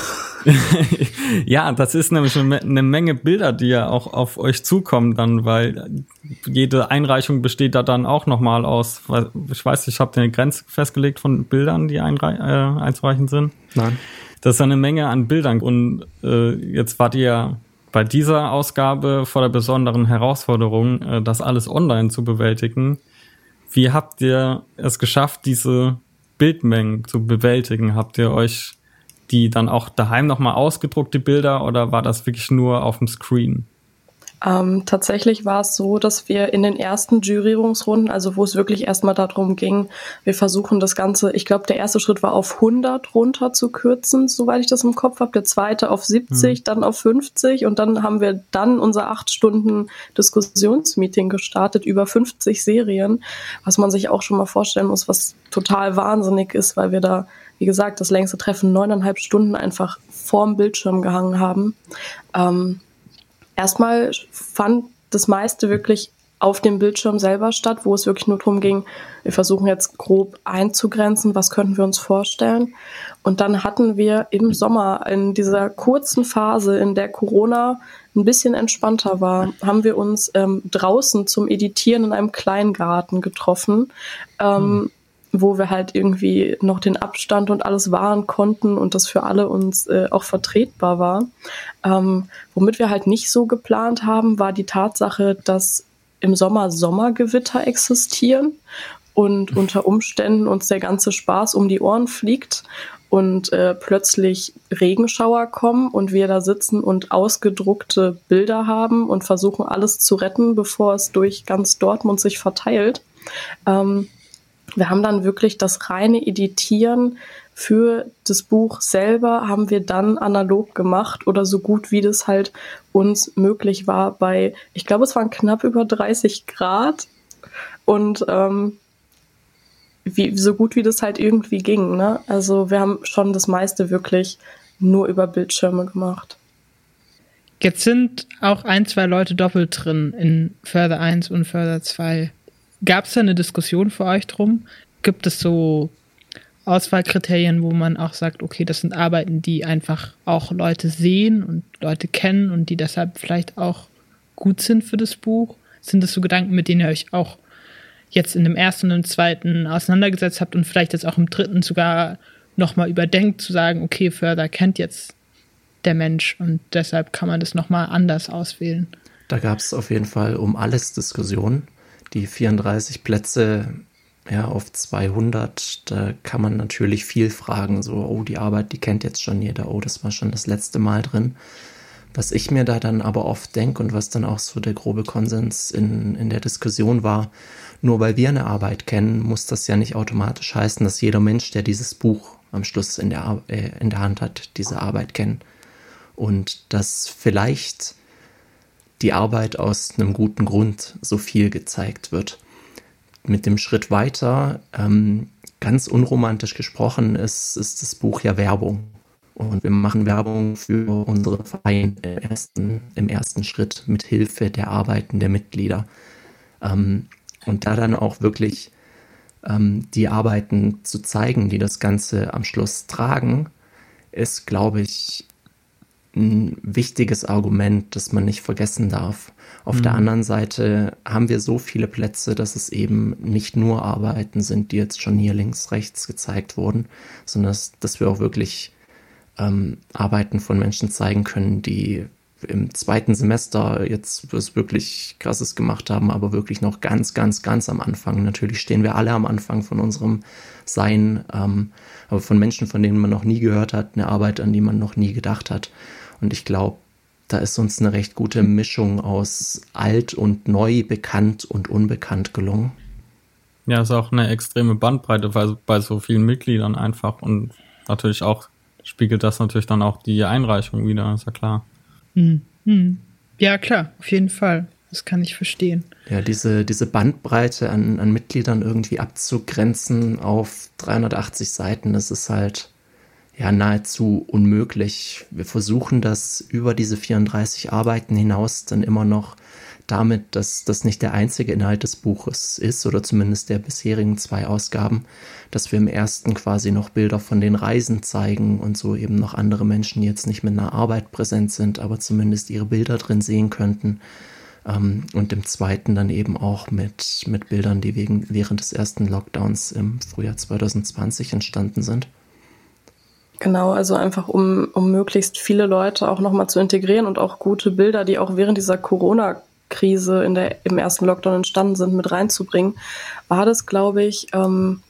[1.44, 6.04] ja, das ist nämlich eine Menge Bilder, die ja auch auf euch zukommen dann, weil
[6.46, 9.02] jede Einreichung besteht da dann auch nochmal aus,
[9.52, 13.52] ich weiß, ich habe eine Grenze festgelegt von Bildern, die äh, einzureichen sind.
[13.74, 13.98] Nein.
[14.46, 17.56] Das ist eine Menge an Bildern und äh, jetzt wart ihr
[17.90, 23.00] bei dieser Ausgabe vor der besonderen Herausforderung, äh, das alles online zu bewältigen.
[23.72, 25.96] Wie habt ihr es geschafft, diese
[26.38, 27.96] Bildmengen zu bewältigen?
[27.96, 28.74] Habt ihr euch
[29.32, 33.08] die dann auch daheim nochmal ausgedruckt, die Bilder, oder war das wirklich nur auf dem
[33.08, 33.66] Screen?
[34.46, 38.86] Ähm, tatsächlich war es so, dass wir in den ersten Jurierungsrunden, also wo es wirklich
[38.86, 39.88] erstmal darum ging,
[40.22, 44.28] wir versuchen das Ganze, ich glaube, der erste Schritt war auf 100 runter zu kürzen,
[44.28, 46.64] soweit ich das im Kopf habe, der zweite auf 70, mhm.
[46.64, 52.62] dann auf 50 und dann haben wir dann unser acht Stunden Diskussionsmeeting gestartet über 50
[52.62, 53.24] Serien,
[53.64, 57.26] was man sich auch schon mal vorstellen muss, was total wahnsinnig ist, weil wir da,
[57.58, 61.74] wie gesagt, das längste Treffen neuneinhalb Stunden einfach vorm Bildschirm gehangen haben.
[62.32, 62.80] Ähm,
[63.56, 68.60] erstmal fand das meiste wirklich auf dem Bildschirm selber statt, wo es wirklich nur darum
[68.60, 68.84] ging,
[69.22, 72.74] wir versuchen jetzt grob einzugrenzen, was könnten wir uns vorstellen.
[73.22, 77.80] Und dann hatten wir im Sommer in dieser kurzen Phase, in der Corona
[78.14, 83.90] ein bisschen entspannter war, haben wir uns ähm, draußen zum Editieren in einem Kleingarten getroffen.
[84.38, 84.90] Ähm, mhm
[85.40, 89.48] wo wir halt irgendwie noch den Abstand und alles wahren konnten und das für alle
[89.48, 91.24] uns äh, auch vertretbar war.
[91.84, 95.84] Ähm, womit wir halt nicht so geplant haben, war die Tatsache, dass
[96.20, 98.52] im Sommer Sommergewitter existieren
[99.14, 102.64] und unter Umständen uns der ganze Spaß um die Ohren fliegt
[103.08, 109.64] und äh, plötzlich Regenschauer kommen und wir da sitzen und ausgedruckte Bilder haben und versuchen
[109.64, 113.02] alles zu retten, bevor es durch ganz Dortmund sich verteilt.
[113.66, 114.08] Ähm,
[114.76, 117.18] wir haben dann wirklich das reine Editieren
[117.54, 122.52] für das Buch selber haben wir dann analog gemacht oder so gut wie das halt
[122.92, 127.08] uns möglich war bei, ich glaube, es waren knapp über 30 Grad
[127.86, 128.76] und ähm,
[130.04, 131.96] wie, so gut wie das halt irgendwie ging.
[131.96, 132.20] Ne?
[132.26, 134.38] Also wir haben schon das meiste wirklich
[134.78, 136.36] nur über Bildschirme gemacht.
[137.62, 142.30] Jetzt sind auch ein, zwei Leute doppelt drin in Further 1 und Further 2.
[142.84, 144.66] Gab es da eine Diskussion für euch drum?
[145.02, 145.90] Gibt es so
[146.64, 151.62] Auswahlkriterien, wo man auch sagt, okay, das sind Arbeiten, die einfach auch Leute sehen und
[151.80, 153.88] Leute kennen und die deshalb vielleicht auch
[154.34, 155.56] gut sind für das Buch?
[155.80, 157.38] Sind das so Gedanken, mit denen ihr euch auch
[158.10, 161.62] jetzt in dem ersten und im zweiten auseinandergesetzt habt und vielleicht jetzt auch im dritten
[161.62, 162.18] sogar
[162.56, 165.14] nochmal überdenkt, zu sagen, okay, Förder kennt jetzt
[165.84, 168.88] der Mensch und deshalb kann man das nochmal anders auswählen?
[169.28, 171.68] Da gab es auf jeden Fall um alles Diskussionen
[172.12, 173.74] die 34 Plätze
[174.30, 179.04] ja, auf 200, da kann man natürlich viel fragen, so, oh, die Arbeit, die kennt
[179.04, 181.36] jetzt schon jeder, oh, das war schon das letzte Mal drin.
[182.14, 185.04] Was ich mir da dann aber oft denke und was dann auch so der grobe
[185.04, 187.30] Konsens in, in der Diskussion war,
[187.82, 191.50] nur weil wir eine Arbeit kennen, muss das ja nicht automatisch heißen, dass jeder Mensch,
[191.50, 195.44] der dieses Buch am Schluss in der, äh, in der Hand hat, diese Arbeit kennt.
[196.14, 197.94] Und dass vielleicht
[199.02, 202.38] die Arbeit aus einem guten Grund so viel gezeigt wird.
[203.24, 205.28] Mit dem Schritt weiter, ähm,
[205.60, 208.84] ganz unromantisch gesprochen, ist, ist das Buch ja Werbung.
[209.34, 214.68] Und wir machen Werbung für unsere Vereine im ersten, im ersten Schritt mit Hilfe der
[214.68, 215.86] Arbeiten der Mitglieder.
[216.62, 217.06] Ähm,
[217.44, 218.70] und da dann auch wirklich
[219.44, 223.50] ähm, die Arbeiten zu zeigen, die das Ganze am Schluss tragen,
[224.10, 225.26] ist, glaube ich,
[226.16, 229.32] ein wichtiges Argument, das man nicht vergessen darf.
[229.64, 229.82] Auf mhm.
[229.82, 234.72] der anderen Seite haben wir so viele Plätze, dass es eben nicht nur Arbeiten sind,
[234.72, 236.86] die jetzt schon hier links, rechts gezeigt wurden,
[237.26, 238.72] sondern dass, dass wir auch wirklich
[239.38, 242.06] ähm, Arbeiten von Menschen zeigen können, die
[242.46, 247.68] im zweiten Semester jetzt was wirklich krasses gemacht haben, aber wirklich noch ganz, ganz, ganz
[247.68, 248.22] am Anfang.
[248.22, 250.20] Natürlich stehen wir alle am Anfang von unserem
[250.64, 251.72] Sein, ähm,
[252.08, 254.78] aber von Menschen, von denen man noch nie gehört hat, eine Arbeit, an die man
[254.78, 255.70] noch nie gedacht hat.
[256.20, 256.78] Und ich glaube,
[257.28, 262.72] da ist uns eine recht gute Mischung aus alt und neu, bekannt und unbekannt gelungen.
[263.66, 267.50] Ja, ist auch eine extreme Bandbreite bei, bei so vielen Mitgliedern einfach und
[267.88, 268.48] natürlich auch
[268.84, 271.66] spiegelt das natürlich dann auch die Einreichung wieder, ist ja klar.
[272.14, 272.42] Hm.
[272.64, 272.98] Hm.
[273.38, 274.68] Ja, klar, auf jeden Fall.
[274.90, 275.84] Das kann ich verstehen.
[276.08, 282.70] Ja, diese, diese Bandbreite an, an Mitgliedern irgendwie abzugrenzen auf 380 Seiten, das ist halt
[283.36, 285.26] ja nahezu unmöglich.
[285.30, 289.36] Wir versuchen das über diese 34 Arbeiten hinaus dann immer noch
[289.86, 294.46] damit, dass das nicht der einzige Inhalt des Buches ist oder zumindest der bisherigen zwei
[294.46, 295.04] Ausgaben,
[295.50, 299.34] dass wir im ersten quasi noch Bilder von den Reisen zeigen und so eben noch
[299.34, 303.50] andere Menschen, jetzt nicht mit einer Arbeit präsent sind, aber zumindest ihre Bilder drin sehen
[303.50, 304.00] könnten.
[304.66, 309.06] Ähm, und im zweiten dann eben auch mit, mit Bildern, die wegen, während des ersten
[309.06, 312.08] Lockdowns im Frühjahr 2020 entstanden sind.
[313.38, 317.70] Genau, also einfach um, um möglichst viele Leute auch nochmal zu integrieren und auch gute
[317.70, 322.78] Bilder, die auch während dieser Corona-Krise in der, im ersten Lockdown entstanden sind, mit reinzubringen,
[323.28, 324.80] war das, glaube ich, ähm,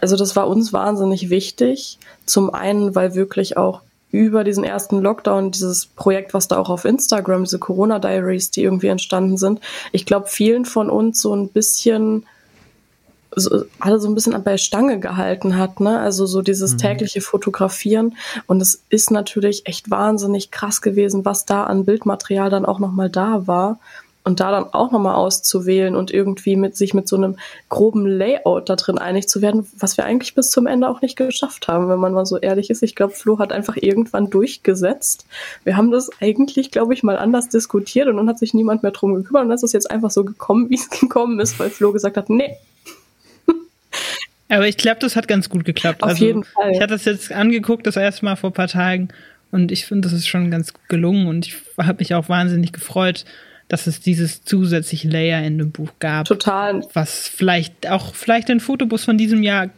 [0.00, 1.98] also das war uns wahnsinnig wichtig.
[2.26, 6.84] Zum einen, weil wirklich auch über diesen ersten Lockdown, dieses Projekt, was da auch auf
[6.84, 9.60] Instagram, diese Corona-Diaries, die irgendwie entstanden sind,
[9.92, 12.26] ich glaube, vielen von uns so ein bisschen
[13.36, 16.00] so, alle so ein bisschen bei Stange gehalten hat, ne?
[16.00, 16.78] Also so dieses mhm.
[16.78, 18.16] tägliche Fotografieren.
[18.46, 23.10] Und es ist natürlich echt wahnsinnig krass gewesen, was da an Bildmaterial dann auch nochmal
[23.10, 23.78] da war.
[24.22, 27.36] Und da dann auch nochmal auszuwählen und irgendwie mit sich mit so einem
[27.70, 31.16] groben Layout da drin einig zu werden, was wir eigentlich bis zum Ende auch nicht
[31.16, 32.82] geschafft haben, wenn man mal so ehrlich ist.
[32.82, 35.24] Ich glaube, Flo hat einfach irgendwann durchgesetzt.
[35.64, 38.92] Wir haben das eigentlich, glaube ich, mal anders diskutiert und dann hat sich niemand mehr
[38.92, 41.70] drum gekümmert und dann ist es jetzt einfach so gekommen, wie es gekommen ist, weil
[41.70, 42.58] Flo gesagt hat, nee,
[44.50, 46.02] aber ich glaube, das hat ganz gut geklappt.
[46.02, 46.72] Auf also, jeden Fall.
[46.72, 49.08] Ich hatte das jetzt angeguckt, das erste Mal vor ein paar Tagen.
[49.50, 51.26] Und ich finde, das ist schon ganz gut gelungen.
[51.26, 53.24] Und ich habe mich auch wahnsinnig gefreut,
[53.68, 56.26] dass es dieses zusätzliche Layer in dem Buch gab.
[56.26, 56.82] Total.
[56.92, 59.70] Was vielleicht auch vielleicht den Fotobus von diesem Jahr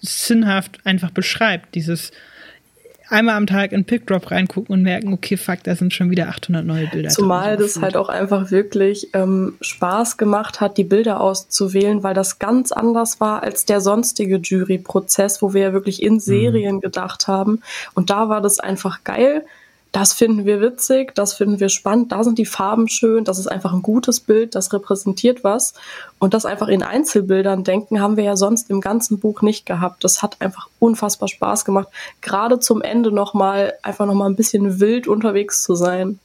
[0.00, 1.74] sinnhaft einfach beschreibt.
[1.74, 2.12] Dieses
[3.10, 6.64] einmal am Tag in PickDrop reingucken und merken, okay, fuck, da sind schon wieder 800
[6.64, 7.08] neue Bilder.
[7.10, 12.38] Zumal das halt auch einfach wirklich ähm, Spaß gemacht hat, die Bilder auszuwählen, weil das
[12.38, 16.80] ganz anders war als der sonstige Juryprozess, wo wir ja wirklich in Serien mhm.
[16.80, 17.62] gedacht haben.
[17.94, 19.44] Und da war das einfach geil
[19.92, 23.48] das finden wir witzig, das finden wir spannend, da sind die Farben schön, das ist
[23.48, 25.74] einfach ein gutes Bild, das repräsentiert was.
[26.18, 30.04] Und das einfach in Einzelbildern denken, haben wir ja sonst im ganzen Buch nicht gehabt.
[30.04, 31.88] Das hat einfach unfassbar Spaß gemacht,
[32.20, 36.20] gerade zum Ende nochmal, einfach nochmal ein bisschen wild unterwegs zu sein.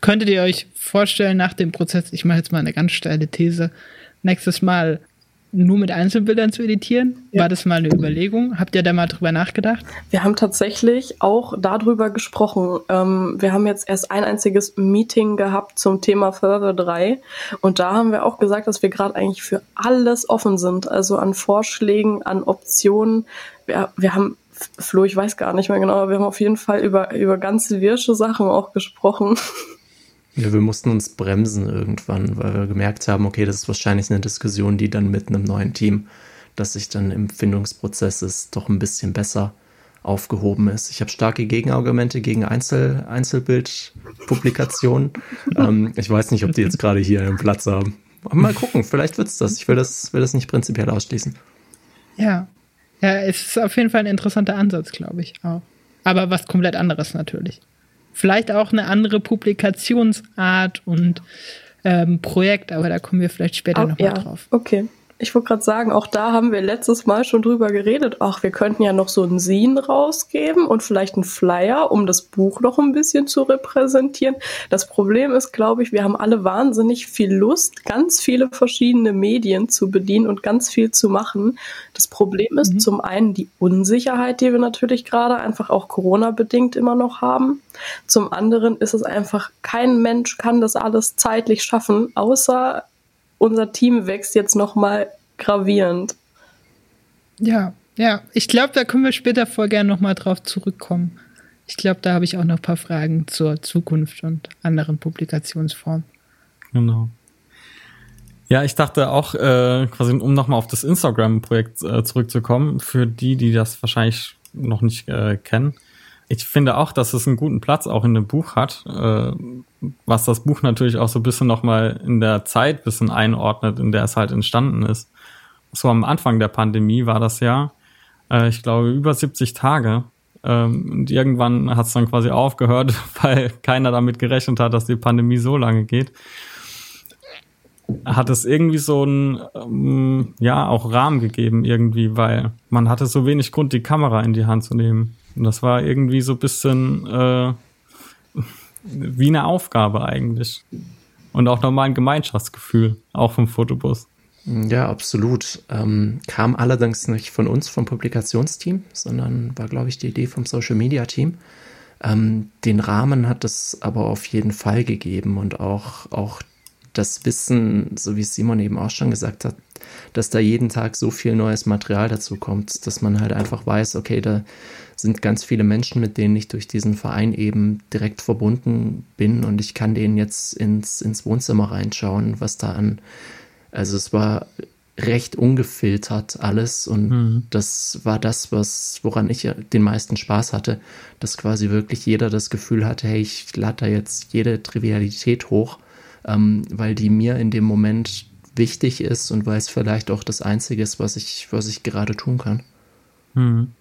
[0.00, 3.70] Könntet ihr euch vorstellen, nach dem Prozess, ich mache jetzt mal eine ganz steile These,
[4.22, 5.00] nächstes Mal
[5.52, 7.28] nur mit Einzelbildern zu editieren?
[7.30, 7.42] Ja.
[7.42, 8.58] War das mal eine Überlegung?
[8.58, 9.84] Habt ihr da mal drüber nachgedacht?
[10.10, 12.80] Wir haben tatsächlich auch darüber gesprochen.
[12.88, 17.20] Ähm, wir haben jetzt erst ein einziges Meeting gehabt zum Thema Further 3
[17.60, 21.16] und da haben wir auch gesagt, dass wir gerade eigentlich für alles offen sind, also
[21.16, 23.26] an Vorschlägen, an Optionen.
[23.66, 24.36] Wir, wir haben
[24.78, 27.38] Flo, ich weiß gar nicht mehr genau, aber wir haben auf jeden Fall über, über
[27.38, 29.36] ganz wirsche Sachen auch gesprochen.
[30.38, 34.20] Ja, wir mussten uns bremsen irgendwann, weil wir gemerkt haben, okay, das ist wahrscheinlich eine
[34.20, 36.06] Diskussion, die dann mit einem neuen Team,
[36.54, 39.52] das sich dann im Findungsprozess ist, doch ein bisschen besser
[40.04, 40.90] aufgehoben ist.
[40.90, 45.10] Ich habe starke Gegenargumente gegen Einzel Einzelbildpublikationen.
[45.56, 47.96] ähm, ich weiß nicht, ob die jetzt gerade hier einen Platz haben.
[48.22, 49.56] Aber mal gucken, vielleicht wird es das.
[49.56, 51.34] Ich will das, will das nicht prinzipiell ausschließen.
[52.16, 52.46] Ja.
[53.00, 55.62] Ja, es ist auf jeden Fall ein interessanter Ansatz, glaube ich auch.
[56.04, 57.60] Aber was komplett anderes natürlich
[58.18, 61.22] vielleicht auch eine andere Publikationsart und
[61.84, 64.12] ähm, Projekt, aber da kommen wir vielleicht später oh, nochmal ja.
[64.12, 64.48] drauf.
[64.50, 64.86] Okay.
[65.20, 68.18] Ich wollte gerade sagen, auch da haben wir letztes Mal schon drüber geredet.
[68.20, 72.22] Ach, wir könnten ja noch so einen Scene rausgeben und vielleicht einen Flyer, um das
[72.22, 74.36] Buch noch ein bisschen zu repräsentieren.
[74.70, 79.68] Das Problem ist, glaube ich, wir haben alle wahnsinnig viel Lust, ganz viele verschiedene Medien
[79.68, 81.58] zu bedienen und ganz viel zu machen.
[81.94, 82.78] Das Problem ist mhm.
[82.78, 87.60] zum einen die Unsicherheit, die wir natürlich gerade einfach auch Corona-bedingt immer noch haben.
[88.06, 92.84] Zum anderen ist es einfach, kein Mensch kann das alles zeitlich schaffen, außer
[93.38, 95.08] unser Team wächst jetzt nochmal
[95.38, 96.14] gravierend.
[97.38, 98.22] Ja, ja.
[98.32, 101.18] Ich glaube, da können wir später voll gerne nochmal drauf zurückkommen.
[101.66, 106.04] Ich glaube, da habe ich auch noch ein paar Fragen zur Zukunft und anderen Publikationsformen.
[106.72, 107.08] Genau.
[108.48, 113.36] Ja, ich dachte auch, äh, quasi, um nochmal auf das Instagram-Projekt äh, zurückzukommen, für die,
[113.36, 115.74] die das wahrscheinlich noch nicht äh, kennen.
[116.28, 119.32] Ich finde auch, dass es einen guten Platz auch in dem Buch hat, äh,
[120.06, 123.92] was das Buch natürlich auch so ein bisschen nochmal in der Zeit bisschen einordnet, in
[123.92, 125.10] der es halt entstanden ist.
[125.72, 127.72] So am Anfang der Pandemie war das ja,
[128.30, 130.04] äh, ich glaube, über 70 Tage.
[130.44, 134.96] Ähm, und irgendwann hat es dann quasi aufgehört, weil keiner damit gerechnet hat, dass die
[134.96, 136.12] Pandemie so lange geht
[138.04, 143.24] hat es irgendwie so ein ähm, ja auch Rahmen gegeben irgendwie, weil man hatte so
[143.24, 145.16] wenig Grund, die Kamera in die Hand zu nehmen.
[145.34, 147.54] Und das war irgendwie so ein bisschen äh,
[148.82, 150.64] wie eine Aufgabe eigentlich.
[151.32, 154.08] Und auch nochmal ein Gemeinschaftsgefühl, auch vom Fotobus.
[154.44, 155.62] Ja, absolut.
[155.68, 160.46] Ähm, kam allerdings nicht von uns, vom Publikationsteam, sondern war, glaube ich, die Idee vom
[160.46, 161.34] Social Media Team.
[162.02, 166.40] Ähm, den Rahmen hat es aber auf jeden Fall gegeben und auch, auch
[166.92, 169.56] das Wissen, so wie Simon eben auch schon gesagt hat,
[170.12, 173.96] dass da jeden Tag so viel neues Material dazu kommt, dass man halt einfach weiß,
[173.96, 174.44] okay, da
[174.96, 179.60] sind ganz viele Menschen, mit denen ich durch diesen Verein eben direkt verbunden bin und
[179.60, 183.00] ich kann denen jetzt ins, ins Wohnzimmer reinschauen, was da an,
[183.70, 184.46] also es war
[184.98, 187.42] recht ungefiltert alles und mhm.
[187.50, 190.80] das war das, was, woran ich den meisten Spaß hatte,
[191.20, 195.78] dass quasi wirklich jeder das Gefühl hatte, hey, ich lade da jetzt jede Trivialität hoch
[196.28, 200.42] ähm, weil die mir in dem Moment wichtig ist und weil es vielleicht auch das
[200.42, 202.62] Einzige ist, was ich, was ich gerade tun kann.
[203.34, 203.72] Mhm.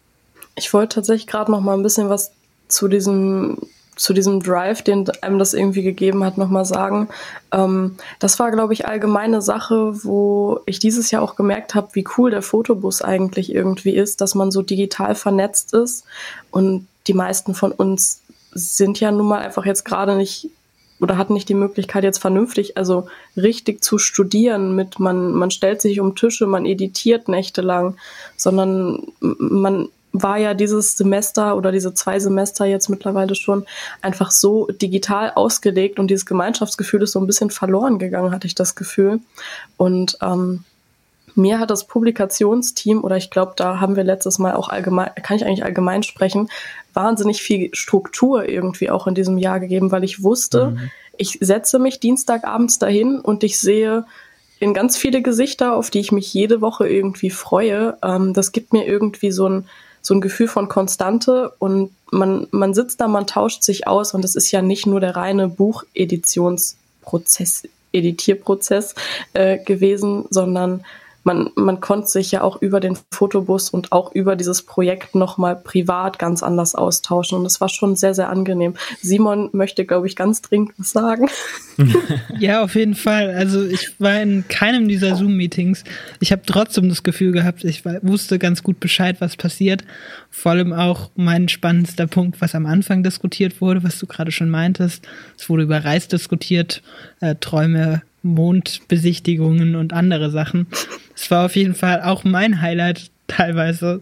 [0.55, 2.31] Ich wollte tatsächlich gerade noch mal ein bisschen was
[2.67, 3.57] zu diesem
[3.97, 7.09] zu diesem Drive, den einem das irgendwie gegeben hat, nochmal sagen.
[7.51, 12.05] Ähm, das war, glaube ich, allgemeine Sache, wo ich dieses Jahr auch gemerkt habe, wie
[12.17, 16.05] cool der Fotobus eigentlich irgendwie ist, dass man so digital vernetzt ist.
[16.51, 18.21] Und die meisten von uns
[18.51, 20.49] sind ja nun mal einfach jetzt gerade nicht
[20.99, 25.79] oder hat nicht die Möglichkeit, jetzt vernünftig, also richtig zu studieren mit, man, man stellt
[25.79, 27.97] sich um Tische, man editiert nächtelang,
[28.35, 29.89] sondern man
[30.21, 33.65] war ja dieses Semester oder diese zwei Semester jetzt mittlerweile schon
[34.01, 38.55] einfach so digital ausgelegt und dieses Gemeinschaftsgefühl ist so ein bisschen verloren gegangen, hatte ich
[38.55, 39.19] das Gefühl.
[39.77, 40.63] Und ähm,
[41.35, 45.37] mir hat das Publikationsteam, oder ich glaube, da haben wir letztes Mal auch allgemein, kann
[45.37, 46.49] ich eigentlich allgemein sprechen,
[46.93, 50.89] wahnsinnig viel Struktur irgendwie auch in diesem Jahr gegeben, weil ich wusste, mhm.
[51.15, 54.05] ich setze mich Dienstagabends dahin und ich sehe
[54.59, 57.97] in ganz viele Gesichter, auf die ich mich jede Woche irgendwie freue.
[58.03, 59.65] Ähm, das gibt mir irgendwie so ein,
[60.07, 64.23] so ein Gefühl von Konstante und man, man sitzt da, man tauscht sich aus und
[64.23, 68.95] es ist ja nicht nur der reine Bucheditionsprozess, Editierprozess
[69.33, 70.85] äh, gewesen, sondern
[71.27, 75.57] man, man konnte sich ja auch über den Fotobus und auch über dieses Projekt nochmal
[75.57, 77.37] privat ganz anders austauschen.
[77.37, 78.75] Und das war schon sehr, sehr angenehm.
[79.01, 81.29] Simon möchte, glaube ich, ganz dringend was sagen.
[82.39, 83.29] Ja, auf jeden Fall.
[83.29, 85.83] Also ich war in keinem dieser Zoom-Meetings.
[86.19, 89.83] Ich habe trotzdem das Gefühl gehabt, ich wusste ganz gut Bescheid, was passiert.
[90.31, 94.49] Vor allem auch mein spannendster Punkt, was am Anfang diskutiert wurde, was du gerade schon
[94.49, 95.07] meintest.
[95.37, 96.81] Es wurde über Reis diskutiert,
[97.19, 100.67] äh, Träume Mondbesichtigungen und andere Sachen.
[101.15, 104.01] Es war auf jeden Fall auch mein Highlight teilweise,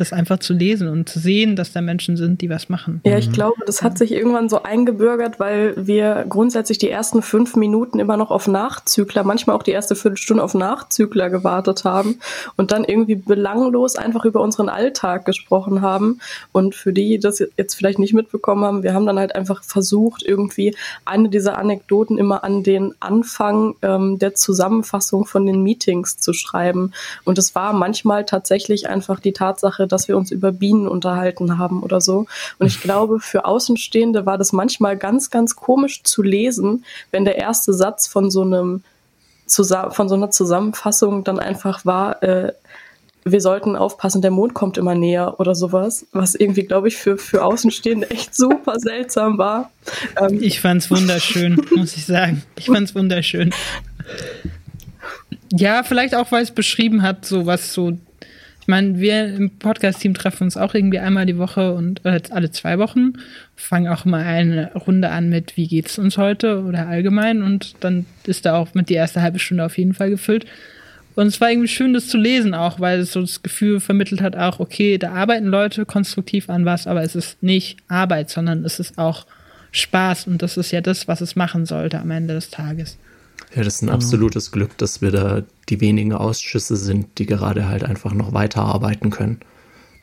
[0.00, 3.00] das einfach zu lesen und zu sehen, dass da Menschen sind, die was machen.
[3.04, 3.32] Ja, ich mhm.
[3.32, 8.16] glaube, das hat sich irgendwann so eingebürgert, weil wir grundsätzlich die ersten fünf Minuten immer
[8.16, 12.20] noch auf Nachzügler, manchmal auch die erste Viertelstunde auf Nachzügler gewartet haben
[12.56, 16.20] und dann irgendwie belanglos einfach über unseren Alltag gesprochen haben.
[16.52, 19.64] Und für die, die das jetzt vielleicht nicht mitbekommen haben, wir haben dann halt einfach
[19.64, 26.18] versucht, irgendwie eine dieser Anekdoten immer an den Anfang ähm, der Zusammenfassung von den Meetings
[26.18, 26.92] zu schreiben.
[27.24, 31.82] Und es war manchmal tatsächlich einfach die Tatsache, dass wir uns über Bienen unterhalten haben
[31.82, 32.26] oder so.
[32.58, 37.36] Und ich glaube, für Außenstehende war das manchmal ganz, ganz komisch zu lesen, wenn der
[37.36, 38.82] erste Satz von so einem
[39.50, 42.52] von so einer Zusammenfassung dann einfach war, äh,
[43.24, 47.18] wir sollten aufpassen, der Mond kommt immer näher oder sowas, was irgendwie, glaube ich, für,
[47.18, 49.70] für Außenstehende echt super seltsam war.
[50.16, 52.42] Ähm, ich fand's wunderschön, muss ich sagen.
[52.58, 53.52] Ich fand's wunderschön.
[55.52, 57.98] Ja, vielleicht auch, weil es beschrieben hat, so was so
[58.68, 62.50] ich meine, wir im Podcast-Team treffen uns auch irgendwie einmal die Woche und äh, alle
[62.50, 63.14] zwei Wochen,
[63.56, 68.04] fangen auch mal eine Runde an mit, wie geht's uns heute oder allgemein und dann
[68.26, 70.44] ist da auch mit die erste halbe Stunde auf jeden Fall gefüllt.
[71.14, 74.20] Und es war irgendwie schön, das zu lesen auch, weil es so das Gefühl vermittelt
[74.20, 78.66] hat, auch, okay, da arbeiten Leute konstruktiv an was, aber es ist nicht Arbeit, sondern
[78.66, 79.24] es ist auch
[79.72, 82.98] Spaß und das ist ja das, was es machen sollte am Ende des Tages.
[83.54, 87.68] Ja, das ist ein absolutes Glück, dass wir da die wenigen Ausschüsse sind, die gerade
[87.68, 89.40] halt einfach noch weiterarbeiten können.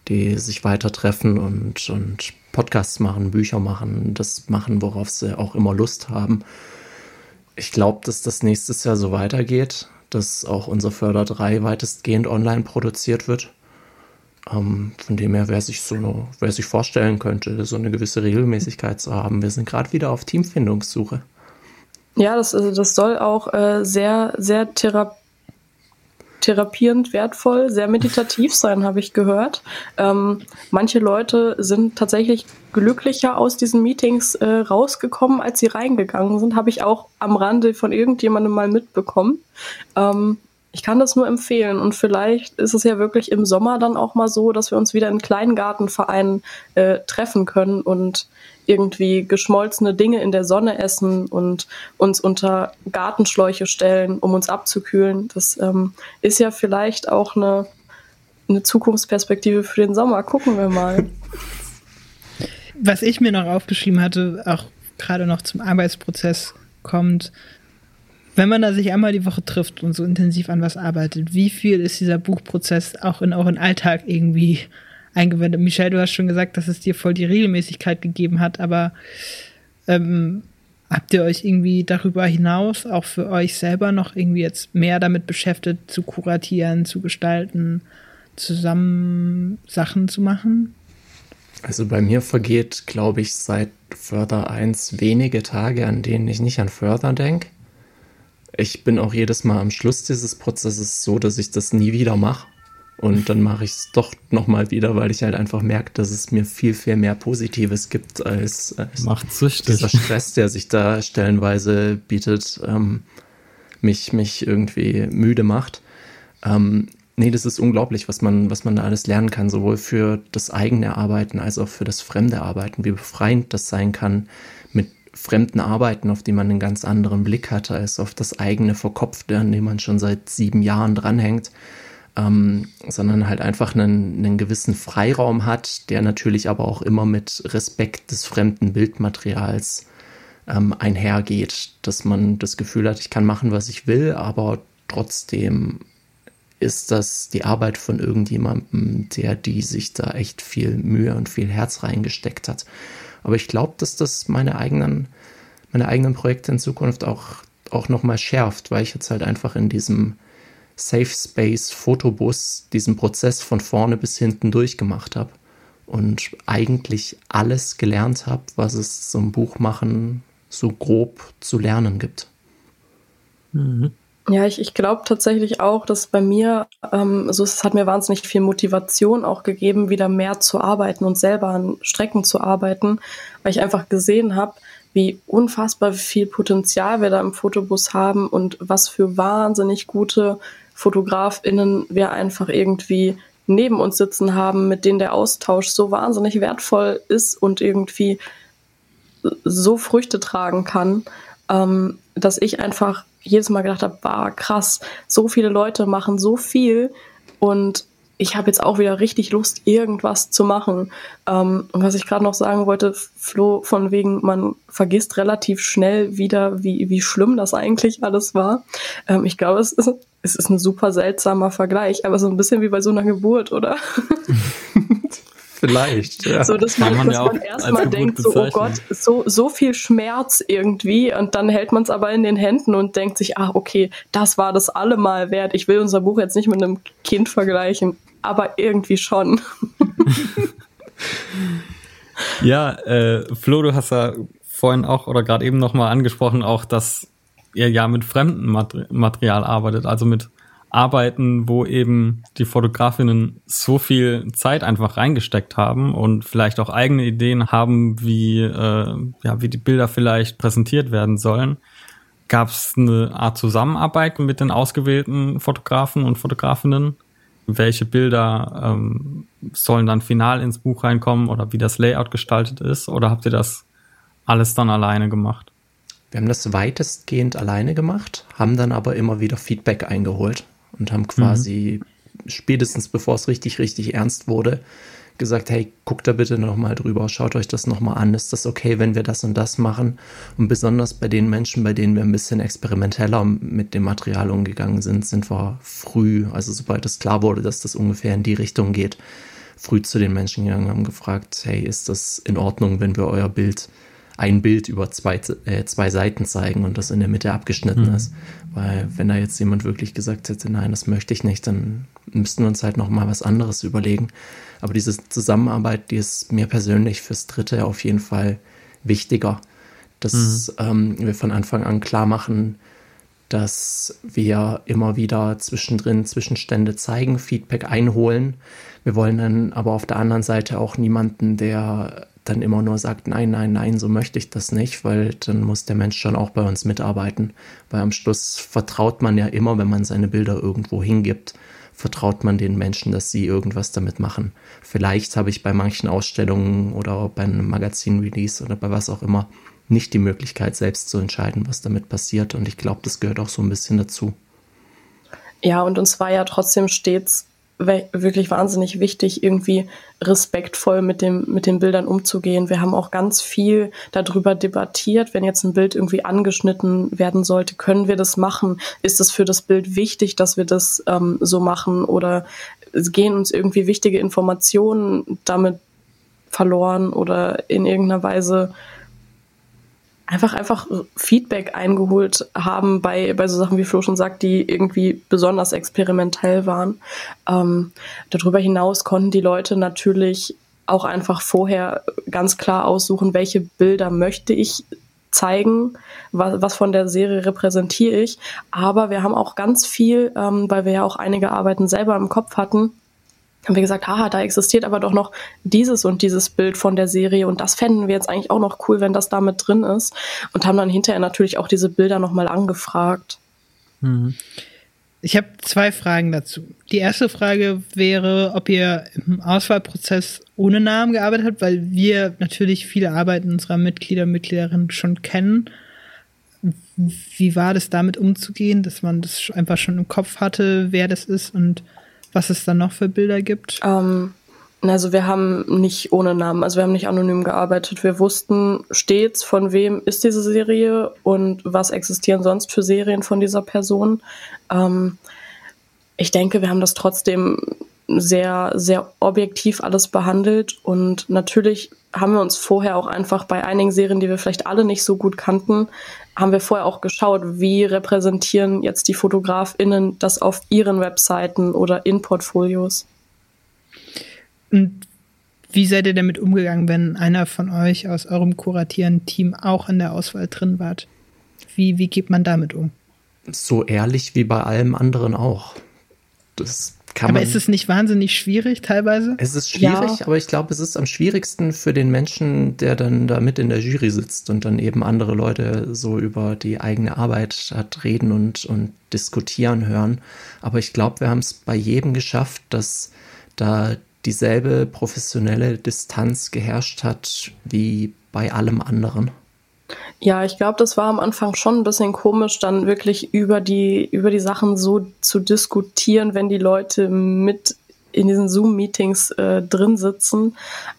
[0.07, 5.55] die sich weiter treffen und, und Podcasts machen, Bücher machen, das machen, worauf sie auch
[5.55, 6.43] immer Lust haben.
[7.55, 12.61] Ich glaube, dass das nächstes Jahr so weitergeht, dass auch unser Förder 3 weitestgehend online
[12.61, 13.51] produziert wird.
[14.51, 18.21] Ähm, von dem her, wer sich so eine, wer sich vorstellen könnte, so eine gewisse
[18.21, 19.41] Regelmäßigkeit zu haben.
[19.41, 21.23] Wir sind gerade wieder auf Teamfindungssuche.
[22.16, 25.20] Ja, das, also das soll auch äh, sehr, sehr therapeutisch
[26.45, 29.63] therapierend wertvoll, sehr meditativ sein, habe ich gehört.
[29.97, 36.55] Ähm, manche Leute sind tatsächlich glücklicher aus diesen Meetings äh, rausgekommen, als sie reingegangen sind,
[36.55, 39.39] habe ich auch am Rande von irgendjemandem mal mitbekommen.
[39.95, 40.38] Ähm,
[40.76, 44.13] ich kann das nur empfehlen und vielleicht ist es ja wirklich im Sommer dann auch
[44.13, 46.43] mal so, dass wir uns wieder in Kleingartenvereinen
[46.76, 48.28] äh, treffen können und
[48.65, 55.30] irgendwie geschmolzene Dinge in der Sonne essen und uns unter Gartenschläuche stellen, um uns abzukühlen.
[55.34, 57.67] Das ähm, ist ja vielleicht auch eine,
[58.49, 60.23] eine Zukunftsperspektive für den Sommer.
[60.23, 61.05] Gucken wir mal.
[62.78, 64.65] Was ich mir noch aufgeschrieben hatte, auch
[64.97, 66.53] gerade noch zum Arbeitsprozess
[66.84, 67.32] kommt,
[68.36, 71.49] wenn man da sich einmal die Woche trifft und so intensiv an was arbeitet, wie
[71.49, 74.59] viel ist dieser Buchprozess auch in euren Alltag irgendwie
[75.13, 75.61] eingewendet?
[75.61, 78.91] Michelle, du hast schon gesagt, dass es dir voll die Regelmäßigkeit gegeben hat, aber
[79.88, 80.43] ähm,
[80.89, 85.27] habt ihr euch irgendwie darüber hinaus auch für euch selber noch irgendwie jetzt mehr damit
[85.27, 87.81] beschäftigt, zu kuratieren, zu gestalten,
[88.36, 90.75] zusammen Sachen zu machen?
[91.63, 96.59] Also bei mir vergeht, glaube ich, seit Förder 1 wenige Tage, an denen ich nicht
[96.59, 97.47] an Förder denke.
[98.58, 102.16] Ich bin auch jedes Mal am Schluss dieses Prozesses so, dass ich das nie wieder
[102.16, 102.47] mache.
[102.97, 106.32] Und dann mache ich es doch nochmal wieder, weil ich halt einfach merke, dass es
[106.32, 109.66] mir viel, viel mehr Positives gibt als, als Macht süchtig.
[109.66, 113.03] dieser Stress, der sich da stellenweise bietet, ähm,
[113.82, 115.82] mich, mich irgendwie müde macht.
[116.43, 116.88] Ähm,
[117.18, 120.49] nee, das ist unglaublich, was man, was man da alles lernen kann, sowohl für das
[120.49, 124.30] eigene Arbeiten als auch für das fremde Arbeiten, wie befreiend das sein kann,
[125.16, 129.39] fremden Arbeiten, auf die man einen ganz anderen Blick hat, als auf das eigene Verkopfte,
[129.39, 131.51] an dem man schon seit sieben Jahren dranhängt,
[132.18, 137.41] ähm, sondern halt einfach einen, einen gewissen Freiraum hat, der natürlich aber auch immer mit
[137.45, 139.86] Respekt des fremden Bildmaterials
[140.47, 145.80] ähm, einhergeht, dass man das Gefühl hat, ich kann machen, was ich will, aber trotzdem
[146.59, 151.47] ist das die Arbeit von irgendjemandem, der die sich da echt viel Mühe und viel
[151.47, 152.66] Herz reingesteckt hat.
[153.26, 155.07] Aber ich glaube, dass das meine eigenen,
[155.71, 157.38] meine eigenen Projekte in Zukunft auch,
[157.71, 160.17] auch nochmal schärft, weil ich jetzt halt einfach in diesem
[160.76, 165.32] Safe Space Fotobus diesen Prozess von vorne bis hinten durchgemacht habe
[165.88, 172.30] und eigentlich alles gelernt habe, was es zum Buchmachen so grob zu lernen gibt.
[173.53, 173.91] Mhm.
[174.28, 178.28] Ja, ich, ich glaube tatsächlich auch, dass bei mir, ähm, so es hat mir wahnsinnig
[178.28, 182.99] viel Motivation auch gegeben, wieder mehr zu arbeiten und selber an Strecken zu arbeiten,
[183.43, 184.55] weil ich einfach gesehen habe,
[184.93, 190.39] wie unfassbar viel Potenzial wir da im Fotobus haben und was für wahnsinnig gute
[190.73, 196.99] FotografInnen wir einfach irgendwie neben uns sitzen haben, mit denen der Austausch so wahnsinnig wertvoll
[197.09, 198.17] ist und irgendwie
[199.43, 201.03] so Früchte tragen kann,
[201.49, 206.38] ähm, dass ich einfach jedes Mal gedacht habe, war krass, so viele Leute machen so
[206.38, 206.91] viel
[207.39, 207.86] und
[208.17, 210.91] ich habe jetzt auch wieder richtig Lust, irgendwas zu machen.
[211.28, 216.17] Ähm, und was ich gerade noch sagen wollte, Flo, von wegen, man vergisst relativ schnell
[216.17, 218.63] wieder, wie, wie schlimm das eigentlich alles war.
[219.07, 222.61] Ähm, ich glaube, es ist, es ist ein super seltsamer Vergleich, aber so ein bisschen
[222.61, 223.76] wie bei so einer Geburt, oder?
[225.58, 226.43] Vielleicht, ja.
[226.43, 229.74] So, dass man, man, dass ja man erstmal denkt, so, oh Gott, so, so viel
[229.74, 233.51] Schmerz irgendwie und dann hält man es aber in den Händen und denkt sich, ah,
[233.53, 235.56] okay, das war das allemal wert.
[235.56, 239.39] Ich will unser Buch jetzt nicht mit einem Kind vergleichen, aber irgendwie schon.
[242.41, 244.12] ja, äh, Flo, du hast ja
[244.45, 247.08] vorhin auch oder gerade eben nochmal angesprochen, auch, dass
[247.53, 250.30] ihr ja mit fremdem Material arbeitet, also mit
[250.76, 257.05] Arbeiten, wo eben die Fotografinnen so viel Zeit einfach reingesteckt haben und vielleicht auch eigene
[257.05, 261.57] Ideen haben, wie, äh, ja, wie die Bilder vielleicht präsentiert werden sollen.
[262.28, 266.97] Gab es eine Art Zusammenarbeit mit den ausgewählten Fotografen und Fotografinnen?
[267.47, 272.89] Welche Bilder ähm, sollen dann final ins Buch reinkommen oder wie das Layout gestaltet ist?
[272.89, 273.63] Oder habt ihr das
[274.26, 275.51] alles dann alleine gemacht?
[276.11, 280.43] Wir haben das weitestgehend alleine gemacht, haben dann aber immer wieder Feedback eingeholt
[280.80, 282.30] und haben quasi mhm.
[282.30, 284.61] spätestens bevor es richtig, richtig ernst wurde,
[285.17, 288.80] gesagt, hey, guckt da bitte nochmal drüber, schaut euch das nochmal an, ist das okay,
[288.80, 289.97] wenn wir das und das machen?
[290.38, 294.82] Und besonders bei den Menschen, bei denen wir ein bisschen experimenteller mit dem Material umgegangen
[294.82, 298.73] sind, sind wir früh, also sobald es klar wurde, dass das ungefähr in die Richtung
[298.73, 298.97] geht,
[299.55, 303.30] früh zu den Menschen gegangen, haben gefragt, hey, ist das in Ordnung, wenn wir euer
[303.30, 303.69] Bild,
[304.18, 307.95] ein Bild über zwei, äh, zwei Seiten zeigen und das in der Mitte abgeschnitten mhm.
[307.95, 308.13] ist?
[308.53, 312.43] Weil wenn da jetzt jemand wirklich gesagt hätte, nein, das möchte ich nicht, dann müssten
[312.43, 314.07] wir uns halt noch mal was anderes überlegen.
[314.61, 318.39] Aber diese Zusammenarbeit, die ist mir persönlich fürs Dritte auf jeden Fall
[318.84, 319.41] wichtiger,
[319.99, 320.66] dass mhm.
[320.66, 322.55] ähm, wir von Anfang an klar machen,
[323.30, 328.36] dass wir immer wieder zwischendrin Zwischenstände zeigen, Feedback einholen.
[328.84, 333.07] Wir wollen dann aber auf der anderen Seite auch niemanden, der dann immer nur sagt,
[333.07, 336.32] nein, nein, nein, so möchte ich das nicht, weil dann muss der Mensch schon auch
[336.32, 337.34] bei uns mitarbeiten.
[337.69, 341.36] Weil am Schluss vertraut man ja immer, wenn man seine Bilder irgendwo hingibt,
[341.71, 344.32] vertraut man den Menschen, dass sie irgendwas damit machen.
[344.61, 349.30] Vielleicht habe ich bei manchen Ausstellungen oder bei einem Magazin-Release oder bei was auch immer
[349.67, 352.34] nicht die Möglichkeit, selbst zu entscheiden, was damit passiert.
[352.34, 354.13] Und ich glaube, das gehört auch so ein bisschen dazu.
[355.43, 357.28] Ja, und uns war ja trotzdem stets
[357.58, 359.70] wirklich wahnsinnig wichtig, irgendwie
[360.01, 362.49] respektvoll mit, dem, mit den Bildern umzugehen.
[362.49, 367.56] Wir haben auch ganz viel darüber debattiert, wenn jetzt ein Bild irgendwie angeschnitten werden sollte,
[367.56, 368.60] können wir das machen?
[368.82, 371.86] Ist es für das Bild wichtig, dass wir das ähm, so machen?
[371.86, 372.26] Oder
[372.74, 375.60] gehen uns irgendwie wichtige Informationen damit
[376.30, 378.53] verloren oder in irgendeiner Weise
[380.08, 385.01] einfach einfach Feedback eingeholt haben bei, bei so Sachen, wie Flo schon sagt, die irgendwie
[385.10, 386.80] besonders experimentell waren.
[387.28, 387.72] Ähm,
[388.12, 390.36] darüber hinaus konnten die Leute natürlich
[390.68, 394.64] auch einfach vorher ganz klar aussuchen, welche Bilder möchte ich
[395.12, 395.74] zeigen,
[396.12, 398.20] was, was von der Serie repräsentiere ich.
[398.51, 402.10] Aber wir haben auch ganz viel, ähm, weil wir ja auch einige Arbeiten selber im
[402.10, 402.74] Kopf hatten,
[403.45, 405.11] haben wir gesagt, haha, da existiert aber doch noch
[405.43, 408.67] dieses und dieses Bild von der Serie und das fänden wir jetzt eigentlich auch noch
[408.67, 409.93] cool, wenn das da mit drin ist
[410.33, 413.19] und haben dann hinterher natürlich auch diese Bilder nochmal angefragt.
[413.81, 414.15] Mhm.
[415.05, 416.47] Ich habe zwei Fragen dazu.
[416.71, 422.65] Die erste Frage wäre, ob ihr im Auswahlprozess ohne Namen gearbeitet habt, weil wir natürlich
[422.65, 425.51] viele Arbeiten unserer Mitglieder und Mitgliederinnen schon kennen.
[426.75, 431.05] Wie war das damit umzugehen, dass man das einfach schon im Kopf hatte, wer das
[431.05, 431.61] ist und
[432.16, 433.59] was es dann noch für Bilder gibt?
[433.63, 434.13] Ähm,
[434.61, 437.84] also wir haben nicht ohne Namen, also wir haben nicht anonym gearbeitet.
[437.84, 443.20] Wir wussten stets, von wem ist diese Serie und was existieren sonst für Serien von
[443.20, 444.01] dieser Person.
[444.51, 444.97] Ähm,
[445.97, 447.38] ich denke, wir haben das trotzdem
[447.88, 453.72] sehr, sehr objektiv alles behandelt und natürlich haben wir uns vorher auch einfach bei einigen
[453.72, 455.68] Serien, die wir vielleicht alle nicht so gut kannten,
[456.16, 461.86] haben wir vorher auch geschaut, wie repräsentieren jetzt die FotografInnen das auf ihren Webseiten oder
[461.86, 462.86] in Portfolios.
[464.51, 464.88] Und
[465.51, 469.80] wie seid ihr damit umgegangen, wenn einer von euch aus eurem kuratierenden Team auch in
[469.80, 470.76] der Auswahl drin war?
[471.55, 472.72] Wie, wie geht man damit um?
[473.32, 475.55] So ehrlich wie bei allem anderen auch.
[476.36, 479.15] Das kann aber man, ist es nicht wahnsinnig schwierig teilweise?
[479.19, 480.05] Es ist schwierig, ja.
[480.05, 483.49] aber ich glaube, es ist am schwierigsten für den Menschen, der dann da mit in
[483.49, 488.13] der Jury sitzt und dann eben andere Leute so über die eigene Arbeit hat reden
[488.13, 489.99] und, und diskutieren hören.
[490.41, 492.91] Aber ich glaube, wir haben es bei jedem geschafft, dass
[493.35, 493.75] da
[494.05, 499.11] dieselbe professionelle Distanz geherrscht hat wie bei allem anderen.
[499.99, 503.86] Ja, ich glaube, das war am Anfang schon ein bisschen komisch, dann wirklich über die,
[503.86, 507.55] über die Sachen so zu diskutieren, wenn die Leute mit
[507.91, 510.36] in diesen Zoom-Meetings äh, drin sitzen.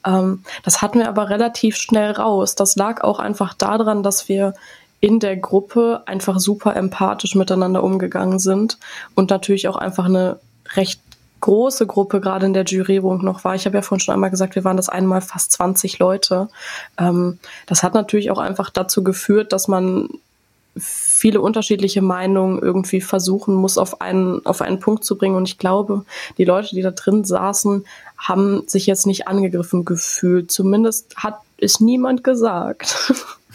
[0.06, 2.54] Ähm, das hatten wir aber relativ schnell raus.
[2.54, 4.54] Das lag auch einfach daran, dass wir
[5.00, 8.78] in der Gruppe einfach super empathisch miteinander umgegangen sind
[9.14, 10.38] und natürlich auch einfach eine
[10.74, 11.00] recht
[11.40, 13.54] große Gruppe gerade in der Jurierung noch war.
[13.54, 16.48] Ich habe ja vorhin schon einmal gesagt, wir waren das einmal fast 20 Leute.
[16.98, 20.08] Ähm, das hat natürlich auch einfach dazu geführt, dass man
[20.78, 25.36] viele unterschiedliche Meinungen irgendwie versuchen muss, auf einen, auf einen Punkt zu bringen.
[25.36, 26.04] Und ich glaube,
[26.36, 27.86] die Leute, die da drin saßen,
[28.18, 30.50] haben sich jetzt nicht angegriffen gefühlt.
[30.50, 33.12] Zumindest hat es niemand gesagt.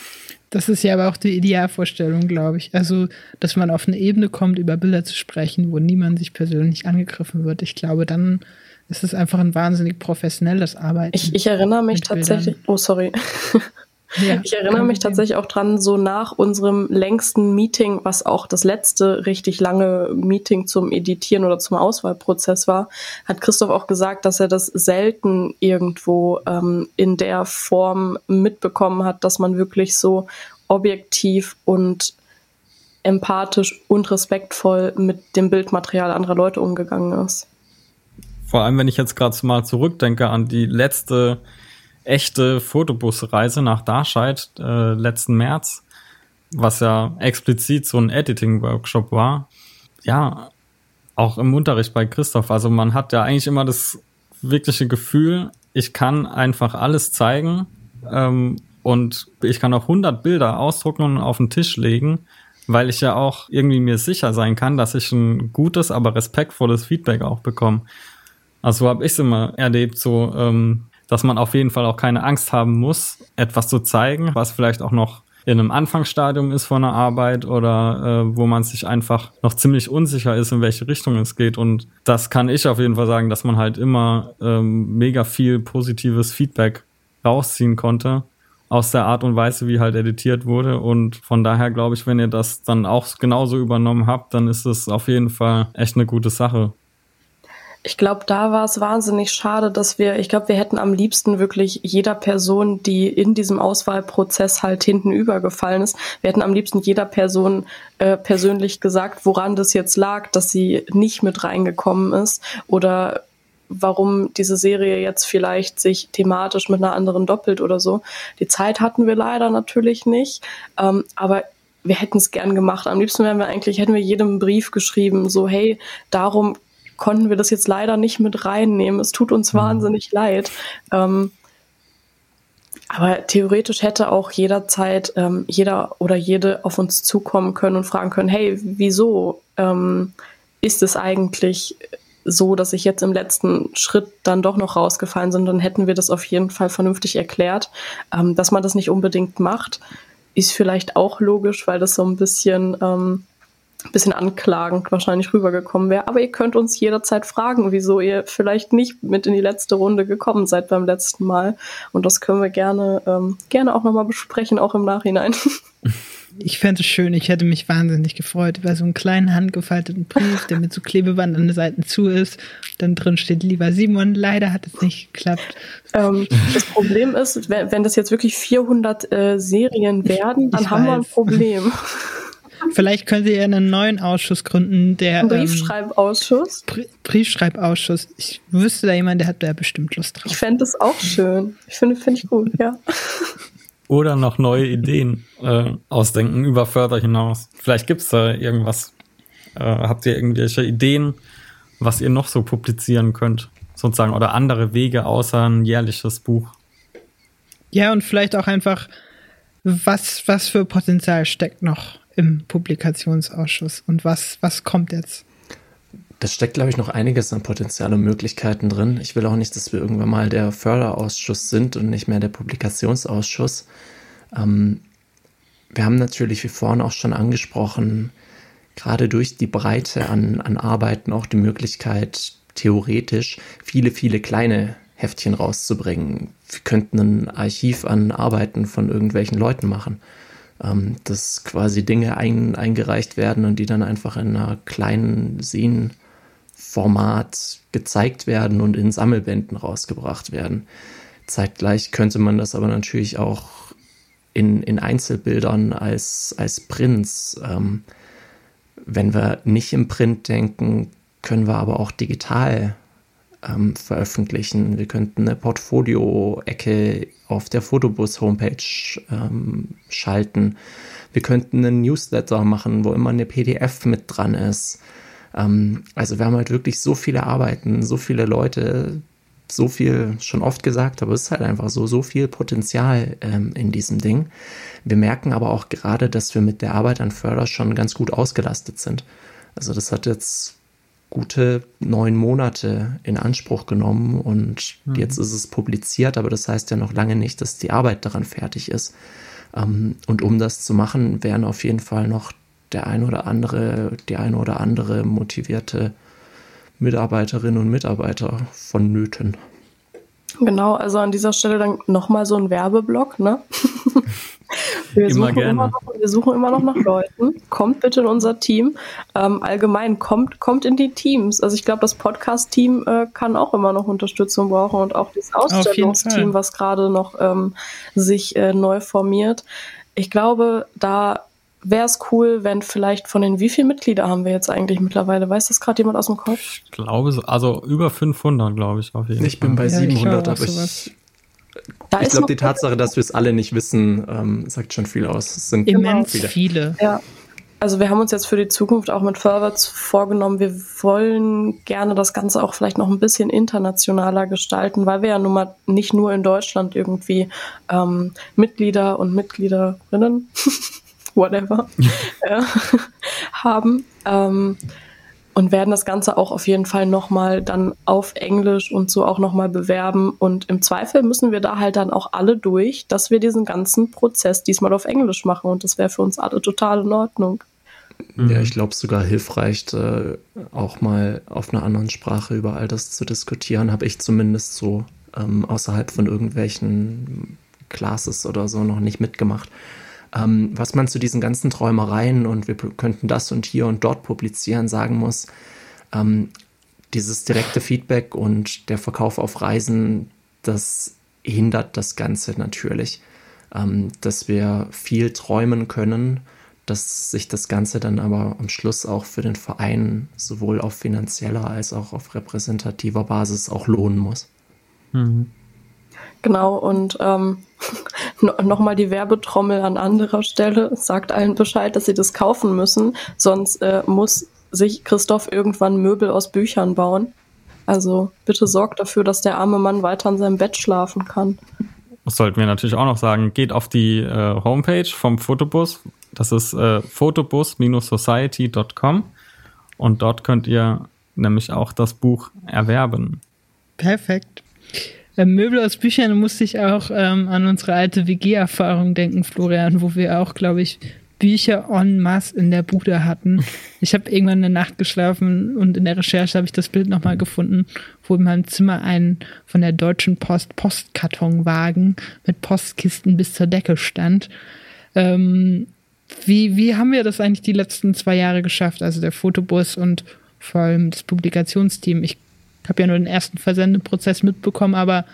[0.52, 2.70] Das ist ja aber auch die Idealvorstellung, glaube ich.
[2.74, 3.08] Also,
[3.39, 7.45] dass man auf eine Ebene kommt, über Bilder zu sprechen, wo niemand sich persönlich angegriffen
[7.45, 7.62] wird.
[7.62, 8.41] Ich glaube, dann
[8.89, 11.16] ist es einfach ein wahnsinnig professionelles Arbeiten.
[11.16, 12.58] Ich, ich erinnere mich tatsächlich.
[12.58, 12.64] Bildern.
[12.68, 13.14] Oh, sorry.
[14.18, 18.64] Ja, ich erinnere mich tatsächlich auch dran, so nach unserem längsten Meeting, was auch das
[18.64, 22.89] letzte richtig lange Meeting zum Editieren oder zum Auswahlprozess war,
[23.26, 29.24] hat Christoph auch gesagt, dass er das selten irgendwo ähm, in der Form mitbekommen hat,
[29.24, 30.28] dass man wirklich so
[30.68, 32.14] objektiv und
[33.03, 37.47] empathisch und respektvoll mit dem Bildmaterial anderer Leute umgegangen ist.
[38.45, 41.39] Vor allem, wenn ich jetzt gerade mal zurückdenke an die letzte
[42.04, 45.84] echte Fotobusreise nach Darscheid äh, letzten März,
[46.54, 49.47] was ja explizit so ein Editing-Workshop war.
[50.04, 50.49] Ja,
[51.16, 52.52] auch im Unterricht bei Christoph.
[52.52, 53.99] Also man hat ja eigentlich immer das
[54.41, 57.68] wirkliche Gefühl, ich kann einfach alles zeigen
[58.10, 62.20] ähm, und ich kann auch 100 Bilder ausdrucken und auf den Tisch legen,
[62.68, 66.86] weil ich ja auch irgendwie mir sicher sein kann, dass ich ein gutes, aber respektvolles
[66.86, 67.82] Feedback auch bekomme.
[68.62, 71.97] Also so habe ich es immer erlebt, so ähm, dass man auf jeden Fall auch
[71.97, 76.64] keine Angst haben muss, etwas zu zeigen, was vielleicht auch noch in einem Anfangsstadium ist
[76.66, 80.88] von der Arbeit oder äh, wo man sich einfach noch ziemlich unsicher ist, in welche
[80.88, 81.57] Richtung es geht.
[81.57, 85.59] Und das kann ich auf jeden Fall sagen, dass man halt immer ähm, mega viel
[85.59, 86.86] positives Feedback
[87.26, 88.24] rausziehen konnte
[88.70, 90.80] aus der Art und Weise, wie halt editiert wurde.
[90.80, 91.93] Und von daher glaube
[97.84, 101.40] ich, glaube, da war es wahnsinnig schade, dass wir, ich glaube, wir hätten am liebsten
[101.40, 106.80] wirklich jeder Person, die in diesem Auswahlprozess halt hinten übergefallen ist, wir hätten am liebsten
[106.80, 107.66] jeder Person
[107.98, 113.24] äh, persönlich gesagt, woran das jetzt lag, dass sie nicht mit reingekommen ist oder
[113.72, 118.02] warum diese Serie jetzt vielleicht sich thematisch mit einer anderen doppelt oder so.
[118.40, 120.44] Die Zeit hatten wir leider natürlich nicht,
[120.78, 121.44] ähm, aber
[121.84, 122.86] wir hätten es gern gemacht.
[122.86, 125.80] Am liebsten wären wir eigentlich, hätten wir jedem Brief geschrieben, so hey,
[126.12, 126.58] darum
[127.02, 128.99] konnten wir das jetzt leider nicht mit reinnehmen.
[128.99, 129.58] Es tut uns mhm.
[129.58, 130.52] wahnsinnig leid.
[130.91, 131.32] Ähm,
[132.88, 138.12] aber theoretisch hätte auch jederzeit ähm, jeder oder jede auf uns zukommen können und fragen
[138.12, 140.14] können, hey, wieso ähm,
[140.62, 141.76] ist es eigentlich
[142.24, 145.95] so, dass ich jetzt im letzten Schritt dann doch noch rausgefallen sind, dann hätten wir
[145.95, 147.72] das auf jeden Fall vernünftig erklärt.
[148.14, 149.80] Ähm, dass man das nicht unbedingt macht,
[150.36, 153.26] ist vielleicht auch logisch, weil das so ein bisschen ähm,
[153.92, 156.08] bisschen anklagend wahrscheinlich rübergekommen wäre.
[156.08, 160.06] Aber ihr könnt uns jederzeit fragen, wieso ihr vielleicht nicht mit in die letzte Runde
[160.06, 161.58] gekommen seid beim letzten Mal.
[161.92, 165.34] Und das können wir gerne, ähm, gerne auch nochmal besprechen, auch im Nachhinein.
[166.38, 170.46] Ich fände es schön, ich hätte mich wahnsinnig gefreut über so einen kleinen handgefalteten Brief,
[170.48, 172.40] der mit so Klebeband an den Seiten zu ist.
[172.78, 175.56] Dann drin steht, lieber Simon, leider hat es nicht geklappt.
[175.94, 180.70] Ähm, das Problem ist, wenn, wenn, das jetzt wirklich 400 äh, Serien werden, dann ich
[180.70, 180.90] haben weiß.
[180.90, 181.72] wir ein Problem.
[182.74, 185.22] Vielleicht können Sie ja einen neuen Ausschuss gründen, der.
[185.22, 186.64] Ähm, Briefschreibausschuss?
[186.76, 188.07] Ähm, Briefschreibausschuss.
[188.18, 190.32] Ich wüsste da jemand, der hat da bestimmt Lust drauf.
[190.32, 191.57] Ich fände das auch schön.
[191.68, 192.78] Ich finde, finde ich gut, ja.
[193.88, 197.49] Oder noch neue Ideen äh, ausdenken über Förder hinaus.
[197.55, 198.93] Vielleicht gibt es da irgendwas.
[199.55, 201.14] Äh, habt ihr irgendwelche Ideen,
[201.80, 203.49] was ihr noch so publizieren könnt?
[203.76, 206.53] Sozusagen, oder andere Wege außer ein jährliches Buch?
[207.72, 208.88] Ja, und vielleicht auch einfach,
[209.64, 215.26] was, was für Potenzial steckt noch im Publikationsausschuss und was, was kommt jetzt?
[216.20, 218.99] Das steckt, glaube ich, noch einiges an Potenzial und Möglichkeiten drin.
[219.01, 222.30] Ich will auch nicht, dass wir irgendwann mal der Förderausschuss sind und nicht mehr der
[222.30, 223.66] Publikationsausschuss.
[224.36, 224.82] Ähm,
[225.74, 228.12] wir haben natürlich, wie vorhin auch schon angesprochen,
[228.76, 235.34] gerade durch die Breite an, an Arbeiten auch die Möglichkeit, theoretisch viele, viele kleine Heftchen
[235.34, 236.30] rauszubringen.
[236.49, 239.99] Wir könnten ein Archiv an Arbeiten von irgendwelchen Leuten machen
[240.64, 247.59] ähm, dass quasi Dinge ein, eingereicht werden und die dann einfach in einer kleinen Szenenformat
[247.72, 250.68] gezeigt werden und in Sammelbänden rausgebracht werden.
[251.28, 253.49] Zeitgleich könnte man das aber natürlich auch
[254.34, 257.39] in, in Einzelbildern als, als Prints.
[257.43, 257.84] Ähm,
[258.86, 260.89] wenn wir nicht im Print denken,
[261.22, 262.76] können wir aber auch digital
[263.48, 264.78] ähm, veröffentlichen.
[264.78, 270.58] Wir könnten eine Portfolio-Ecke auf der Fotobus-Homepage ähm, schalten.
[271.14, 274.80] Wir könnten einen Newsletter machen, wo immer eine PDF mit dran ist.
[275.34, 279.02] Ähm, also wir haben halt wirklich so viele Arbeiten, so viele Leute,
[279.50, 283.52] so viel schon oft gesagt, aber es ist halt einfach so, so viel Potenzial ähm,
[283.56, 284.28] in diesem Ding.
[284.86, 288.14] Wir merken aber auch gerade, dass wir mit der Arbeit an Förder schon ganz gut
[288.14, 289.04] ausgelastet sind.
[289.56, 290.56] Also das hat jetzt
[291.12, 294.95] gute neun Monate in Anspruch genommen und mhm.
[294.95, 298.24] jetzt ist es publiziert, aber das heißt ja noch lange nicht, dass die Arbeit daran
[298.24, 298.95] fertig ist.
[299.55, 302.32] Ähm, und um das zu machen, wären auf jeden Fall noch
[302.72, 305.91] der ein oder andere, die eine oder andere motivierte
[306.80, 309.36] Mitarbeiterinnen und Mitarbeiter vonnöten.
[310.40, 313.42] Genau, also an dieser Stelle dann nochmal so ein Werbeblock, ne?
[314.94, 315.50] Wir immer suchen gerne.
[315.52, 317.42] Immer noch, wir suchen immer noch nach Leuten.
[317.50, 318.78] Kommt bitte in unser Team.
[319.16, 321.42] Ähm, allgemein, kommt, kommt in die Teams.
[321.42, 325.34] Also ich glaube, das Podcast-Team äh, kann auch immer noch Unterstützung brauchen und auch das
[325.34, 327.56] Ausstellungsteam, was gerade noch ähm,
[327.96, 329.46] sich äh, neu formiert.
[329.96, 331.22] Ich glaube, da
[331.64, 335.30] wäre es cool, wenn vielleicht von den, wie viele Mitglieder haben wir jetzt eigentlich mittlerweile?
[335.30, 336.39] Weiß das gerade jemand aus dem Kopf?
[336.66, 340.28] Ich glaube, so, also über 500, glaube ich, auf jeden Ich bin bei ja, 700,
[340.28, 340.95] aber ich,
[342.01, 345.36] ich glaube, die Tatsache, dass wir es alle nicht wissen, ähm, sagt schon viel aus.
[345.36, 346.28] Es sind immens viele.
[346.28, 346.76] viele.
[346.80, 347.01] Ja.
[347.59, 351.93] also wir haben uns jetzt für die Zukunft auch mit Forwards vorgenommen, wir wollen gerne
[351.93, 355.93] das Ganze auch vielleicht noch ein bisschen internationaler gestalten, weil wir ja nun mal nicht
[355.93, 357.30] nur in Deutschland irgendwie
[357.70, 360.30] ähm, Mitglieder und Mitgliederinnen,
[361.16, 361.68] whatever,
[362.22, 362.41] äh,
[363.34, 363.86] haben.
[364.05, 364.57] Ähm,
[365.34, 369.18] und werden das Ganze auch auf jeden Fall nochmal dann auf Englisch und so auch
[369.18, 370.09] nochmal bewerben.
[370.09, 373.91] Und im Zweifel müssen wir da halt dann auch alle durch, dass wir diesen ganzen
[373.91, 375.49] Prozess diesmal auf Englisch machen.
[375.49, 377.43] Und das wäre für uns alle total in Ordnung.
[378.18, 380.18] Ja, ich glaube sogar hilfreich, äh,
[380.51, 384.86] auch mal auf einer anderen Sprache über all das zu diskutieren, habe ich zumindest so
[385.16, 387.38] ähm, außerhalb von irgendwelchen
[387.70, 389.49] Classes oder so noch nicht mitgemacht.
[390.14, 394.03] Ähm, was man zu diesen ganzen Träumereien und wir könnten das und hier und dort
[394.03, 395.28] publizieren sagen muss,
[395.93, 396.30] ähm,
[396.93, 403.01] dieses direkte Feedback und der Verkauf auf Reisen, das hindert das Ganze natürlich,
[403.53, 406.22] ähm, dass wir viel träumen können,
[406.66, 411.47] dass sich das Ganze dann aber am Schluss auch für den Verein sowohl auf finanzieller
[411.47, 414.28] als auch auf repräsentativer Basis auch lohnen muss.
[414.91, 415.32] Mhm.
[416.22, 417.39] Genau, und ähm,
[418.22, 423.62] nochmal die Werbetrommel an anderer Stelle, sagt allen Bescheid, dass sie das kaufen müssen, sonst
[423.62, 427.14] äh, muss sich Christoph irgendwann Möbel aus Büchern bauen.
[427.66, 431.38] Also bitte sorgt dafür, dass der arme Mann weiter in seinem Bett schlafen kann.
[432.03, 433.34] Das sollten wir natürlich auch noch sagen.
[433.34, 435.82] Geht auf die äh, Homepage vom Fotobus.
[436.12, 439.03] Das ist äh, photobus-society.com
[439.78, 443.22] und dort könnt ihr nämlich auch das Buch erwerben.
[443.78, 444.41] Perfekt.
[445.18, 450.20] Möbel aus Büchern musste ich auch ähm, an unsere alte WG-Erfahrung denken, Florian, wo wir
[450.20, 450.80] auch, glaube ich,
[451.22, 453.43] Bücher en masse in der Bude hatten.
[453.84, 457.18] Ich habe irgendwann eine Nacht geschlafen und in der Recherche habe ich das Bild nochmal
[457.18, 457.66] gefunden,
[458.03, 461.95] wo in meinem Zimmer ein von der Deutschen Post Postkartonwagen
[462.28, 464.30] mit Postkisten bis zur Decke stand.
[464.93, 465.66] Ähm,
[466.28, 468.84] wie, wie haben wir das eigentlich die letzten zwei Jahre geschafft?
[468.84, 470.03] Also der Fotobus und
[470.38, 472.03] vor allem das Publikationsteam.
[472.03, 472.18] Ich
[472.70, 475.05] habe ja nur den ersten Versendeprozess mitbekommen, aber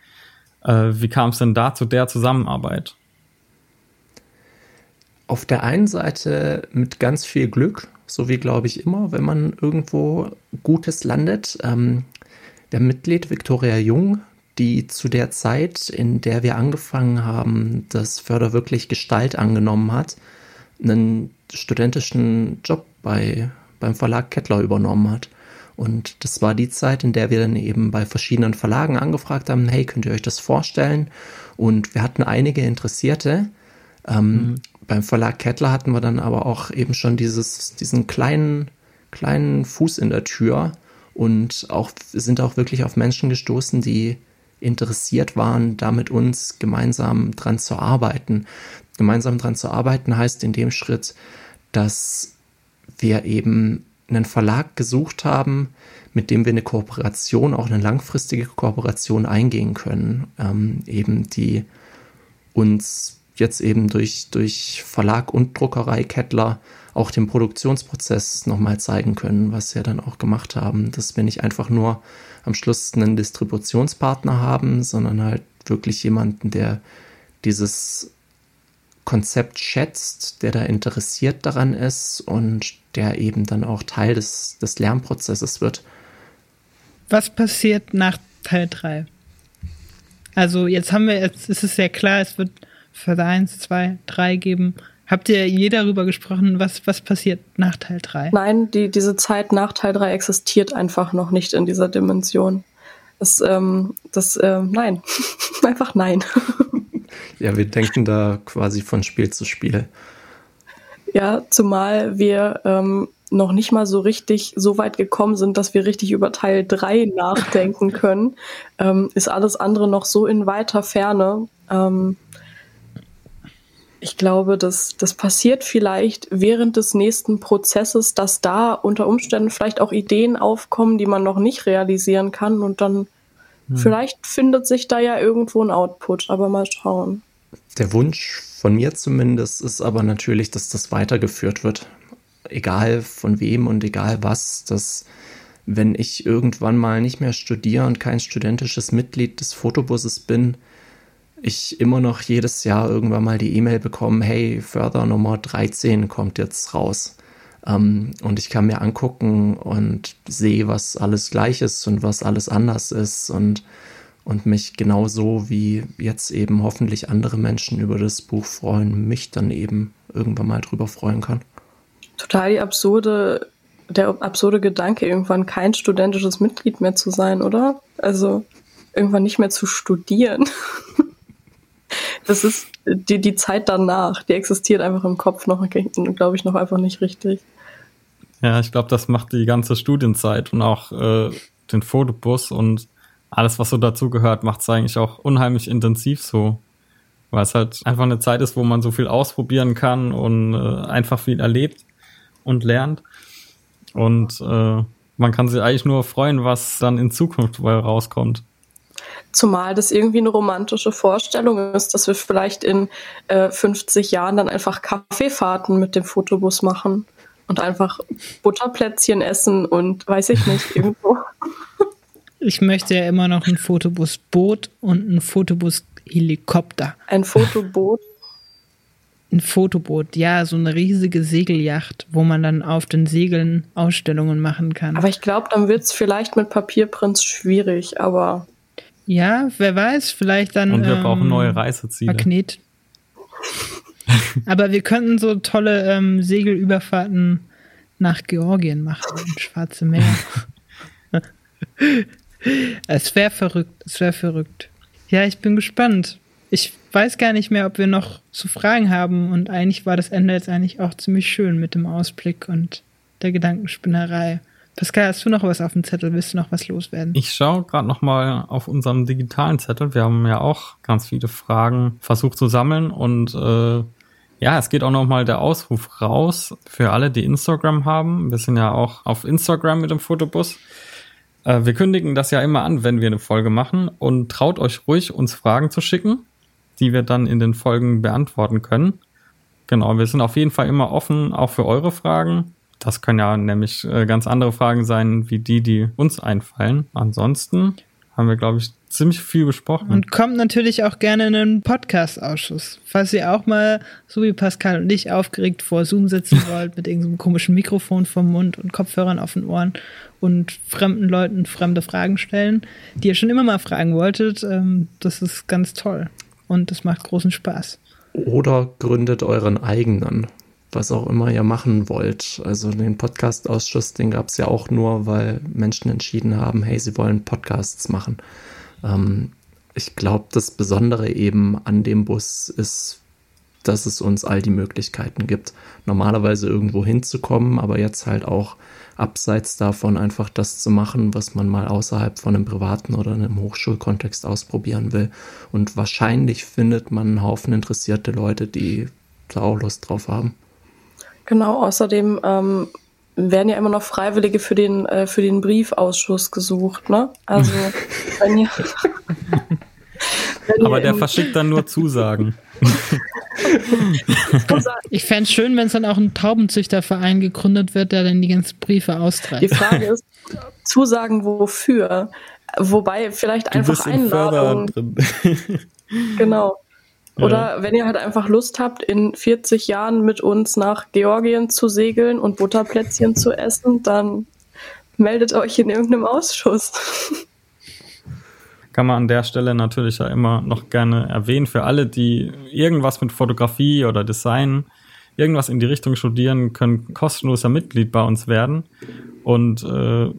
[0.64, 2.96] Äh, wie kam es denn da zu der Zusammenarbeit?
[5.26, 9.54] Auf der einen Seite mit ganz viel Glück, so wie glaube ich immer, wenn man
[9.60, 10.30] irgendwo
[10.62, 11.58] Gutes landet.
[11.62, 12.04] Ähm,
[12.72, 14.20] der Mitglied Viktoria Jung,
[14.58, 20.16] die zu der Zeit, in der wir angefangen haben, das Förder wirklich Gestalt angenommen hat,
[20.82, 23.50] einen studentischen Job bei,
[23.80, 25.28] beim Verlag Kettler übernommen hat.
[25.76, 29.68] Und das war die Zeit, in der wir dann eben bei verschiedenen Verlagen angefragt haben,
[29.68, 31.08] hey, könnt ihr euch das vorstellen?
[31.56, 33.48] Und wir hatten einige Interessierte.
[34.06, 34.54] Ähm, mhm.
[34.86, 38.70] Beim Verlag Kettler hatten wir dann aber auch eben schon dieses, diesen kleinen,
[39.10, 40.72] kleinen Fuß in der Tür
[41.14, 44.18] und auch, sind auch wirklich auf Menschen gestoßen, die
[44.60, 48.46] interessiert waren, da mit uns gemeinsam dran zu arbeiten.
[48.96, 51.14] Gemeinsam dran zu arbeiten heißt in dem Schritt,
[51.72, 52.34] dass
[52.98, 55.70] wir eben einen Verlag gesucht haben,
[56.12, 61.64] mit dem wir eine Kooperation, auch eine langfristige Kooperation eingehen können, ähm, eben die
[62.52, 66.60] uns jetzt eben durch, durch Verlag und Druckerei Kettler
[66.92, 71.42] auch den Produktionsprozess nochmal zeigen können, was wir dann auch gemacht haben, dass wir nicht
[71.42, 72.02] einfach nur
[72.44, 76.80] am Schluss einen Distributionspartner haben, sondern halt wirklich jemanden, der
[77.44, 78.12] dieses
[79.04, 84.78] Konzept schätzt, der da interessiert daran ist und der eben dann auch Teil des, des
[84.78, 85.82] Lernprozesses wird.
[87.08, 89.06] Was passiert nach Teil 3?
[90.34, 92.50] Also jetzt haben wir, jetzt ist es sehr klar, es wird
[92.92, 94.74] Förder 1, 2, 3 geben.
[95.06, 98.30] Habt ihr je darüber gesprochen, was, was passiert nach Teil 3?
[98.32, 102.64] Nein, die, diese Zeit nach Teil 3 existiert einfach noch nicht in dieser Dimension.
[103.18, 105.02] Das, ähm, das, äh, nein.
[105.62, 106.24] einfach nein.
[107.38, 109.88] Ja, wir denken da quasi von Spiel zu Spiel.
[111.12, 115.86] Ja, zumal wir ähm, noch nicht mal so richtig so weit gekommen sind, dass wir
[115.86, 118.36] richtig über Teil 3 nachdenken können,
[118.78, 121.48] ähm, ist alles andere noch so in weiter Ferne.
[121.70, 122.16] Ähm,
[124.00, 129.80] ich glaube, das, das passiert vielleicht während des nächsten Prozesses, dass da unter Umständen vielleicht
[129.80, 133.06] auch Ideen aufkommen, die man noch nicht realisieren kann und dann
[133.68, 133.76] hm.
[133.76, 137.22] vielleicht findet sich da ja irgendwo ein Output, aber mal schauen.
[137.78, 141.86] Der Wunsch von mir zumindest ist aber natürlich, dass das weitergeführt wird.
[142.48, 145.04] Egal von wem und egal was, dass
[145.66, 150.56] wenn ich irgendwann mal nicht mehr studiere und kein studentisches Mitglied des Fotobusses bin,
[151.40, 156.38] ich immer noch jedes Jahr irgendwann mal die E-Mail bekomme, hey, Förder Nummer 13 kommt
[156.38, 157.16] jetzt raus.
[157.66, 162.48] Ähm, und ich kann mir angucken und sehe, was alles gleich ist und was alles
[162.48, 163.62] anders ist und
[164.24, 169.50] und mich genauso wie jetzt eben hoffentlich andere Menschen über das Buch freuen, mich dann
[169.50, 171.42] eben irgendwann mal drüber freuen kann.
[172.16, 173.48] Total die absurde,
[173.88, 177.82] der absurde Gedanke, irgendwann kein studentisches Mitglied mehr zu sein, oder?
[177.98, 178.44] Also
[178.94, 180.44] irgendwann nicht mehr zu studieren.
[182.26, 186.54] Das ist die, die Zeit danach, die existiert einfach im Kopf noch, glaube ich, noch
[186.54, 187.40] einfach nicht richtig.
[188.44, 191.30] Ja, ich glaube, das macht die ganze Studienzeit und auch äh,
[191.72, 192.88] den Fotobus und
[193.30, 196.60] alles, was so dazugehört, macht es eigentlich auch unheimlich intensiv so.
[197.30, 200.58] Weil es halt einfach eine Zeit ist, wo man so viel ausprobieren kann und äh,
[200.58, 201.86] einfach viel erlebt
[202.44, 203.02] und lernt.
[203.94, 204.84] Und äh,
[205.16, 208.42] man kann sich eigentlich nur freuen, was dann in Zukunft rauskommt.
[209.32, 212.90] Zumal das irgendwie eine romantische Vorstellung ist, dass wir vielleicht in
[213.28, 217.06] äh, 50 Jahren dann einfach Kaffeefahrten mit dem Fotobus machen
[217.46, 218.00] und einfach
[218.42, 221.18] Butterplätzchen essen und weiß ich nicht, irgendwo.
[222.40, 226.94] Ich möchte ja immer noch ein Fotobus-Boot und ein Fotobus-Helikopter.
[227.06, 228.00] Ein Fotoboot?
[229.32, 234.74] Ein Fotoboot, ja, so eine riesige Segelyacht, wo man dann auf den Segeln Ausstellungen machen
[234.74, 234.96] kann.
[234.96, 238.46] Aber ich glaube, dann wird es vielleicht mit Papierprinz schwierig, aber.
[239.06, 240.72] Ja, wer weiß, vielleicht dann.
[240.72, 242.12] Und wir ähm, brauchen neue Reiseziele.
[242.12, 242.60] Magnet.
[244.46, 247.40] aber wir könnten so tolle ähm, Segelüberfahrten
[247.98, 250.04] nach Georgien machen, ins Schwarze Meer.
[252.86, 254.68] Es wäre verrückt, es wäre verrückt.
[255.08, 256.18] Ja, ich bin gespannt.
[256.50, 260.10] Ich weiß gar nicht mehr, ob wir noch zu Fragen haben und eigentlich war das
[260.10, 262.82] Ende jetzt eigentlich auch ziemlich schön mit dem Ausblick und
[263.22, 264.40] der Gedankenspinnerei.
[264.76, 266.12] Pascal, hast du noch was auf dem Zettel?
[266.12, 267.14] Willst du noch was loswerden?
[267.14, 269.94] Ich schaue gerade noch mal auf unserem digitalen Zettel.
[269.94, 273.84] Wir haben ja auch ganz viele Fragen versucht zu sammeln und äh,
[274.44, 278.30] ja, es geht auch noch mal der Ausruf raus für alle, die Instagram haben.
[278.30, 280.58] Wir sind ja auch auf Instagram mit dem Fotobus.
[281.44, 284.86] Äh, wir kündigen das ja immer an, wenn wir eine Folge machen und traut euch
[284.86, 286.26] ruhig, uns Fragen zu schicken,
[286.78, 288.98] die wir dann in den Folgen beantworten können.
[289.66, 292.52] Genau, wir sind auf jeden Fall immer offen, auch für eure Fragen.
[292.78, 296.86] Das können ja nämlich äh, ganz andere Fragen sein, wie die, die uns einfallen.
[296.92, 297.76] Ansonsten
[298.14, 299.90] haben wir, glaube ich, ziemlich viel besprochen.
[299.90, 302.80] Und kommt natürlich auch gerne in den Podcast-Ausschuss.
[302.84, 306.86] Falls ihr auch mal, so wie Pascal und ich, aufgeregt vor Zoom sitzen wollt, mit
[306.86, 309.72] irgendeinem komischen Mikrofon vom Mund und Kopfhörern auf den Ohren
[310.20, 312.62] und fremden Leuten fremde Fragen stellen,
[312.94, 316.08] die ihr schon immer mal fragen wolltet, ähm, das ist ganz toll.
[316.46, 317.78] Und das macht großen Spaß.
[318.12, 320.28] Oder gründet euren eigenen
[320.74, 322.42] was auch immer ihr machen wollt.
[322.44, 326.96] Also den Podcast-Ausschuss, den gab es ja auch nur, weil Menschen entschieden haben, hey, sie
[326.96, 328.18] wollen Podcasts machen.
[328.84, 329.32] Ähm,
[329.74, 333.00] ich glaube, das Besondere eben an dem Bus ist,
[333.64, 335.52] dass es uns all die Möglichkeiten gibt,
[335.86, 338.56] normalerweise irgendwo hinzukommen, aber jetzt halt auch
[338.96, 343.40] abseits davon einfach das zu machen, was man mal außerhalb von einem privaten oder einem
[343.40, 345.10] Hochschulkontext ausprobieren will.
[345.50, 348.86] Und wahrscheinlich findet man einen Haufen interessierte Leute, die
[349.28, 350.34] da auch Lust drauf haben.
[351.24, 352.68] Genau, außerdem ähm,
[353.16, 357.10] werden ja immer noch Freiwillige für den, äh, für den Briefausschuss gesucht, ne?
[357.26, 357.52] Also,
[358.20, 358.48] wenn ihr.
[360.46, 362.34] wenn Aber der verschickt dann nur Zusagen.
[364.90, 368.28] ich fände es schön, wenn es dann auch ein Taubenzüchterverein gegründet wird, der dann die
[368.28, 369.42] ganzen Briefe austreibt.
[369.42, 370.04] Die Frage ist,
[370.64, 372.10] Zusagen wofür?
[372.58, 374.96] Wobei vielleicht du einfach Einladungen.
[376.18, 376.56] genau.
[377.16, 377.62] Oder ja.
[377.62, 382.18] wenn ihr halt einfach Lust habt, in 40 Jahren mit uns nach Georgien zu segeln
[382.18, 384.26] und Butterplätzchen zu essen, dann
[384.96, 386.72] meldet euch in irgendeinem Ausschuss.
[388.72, 393.00] Kann man an der Stelle natürlich ja immer noch gerne erwähnen, für alle, die irgendwas
[393.00, 394.64] mit Fotografie oder Design,
[395.16, 398.64] irgendwas in die Richtung studieren, können kostenloser Mitglied bei uns werden.
[399.22, 400.10] Und äh,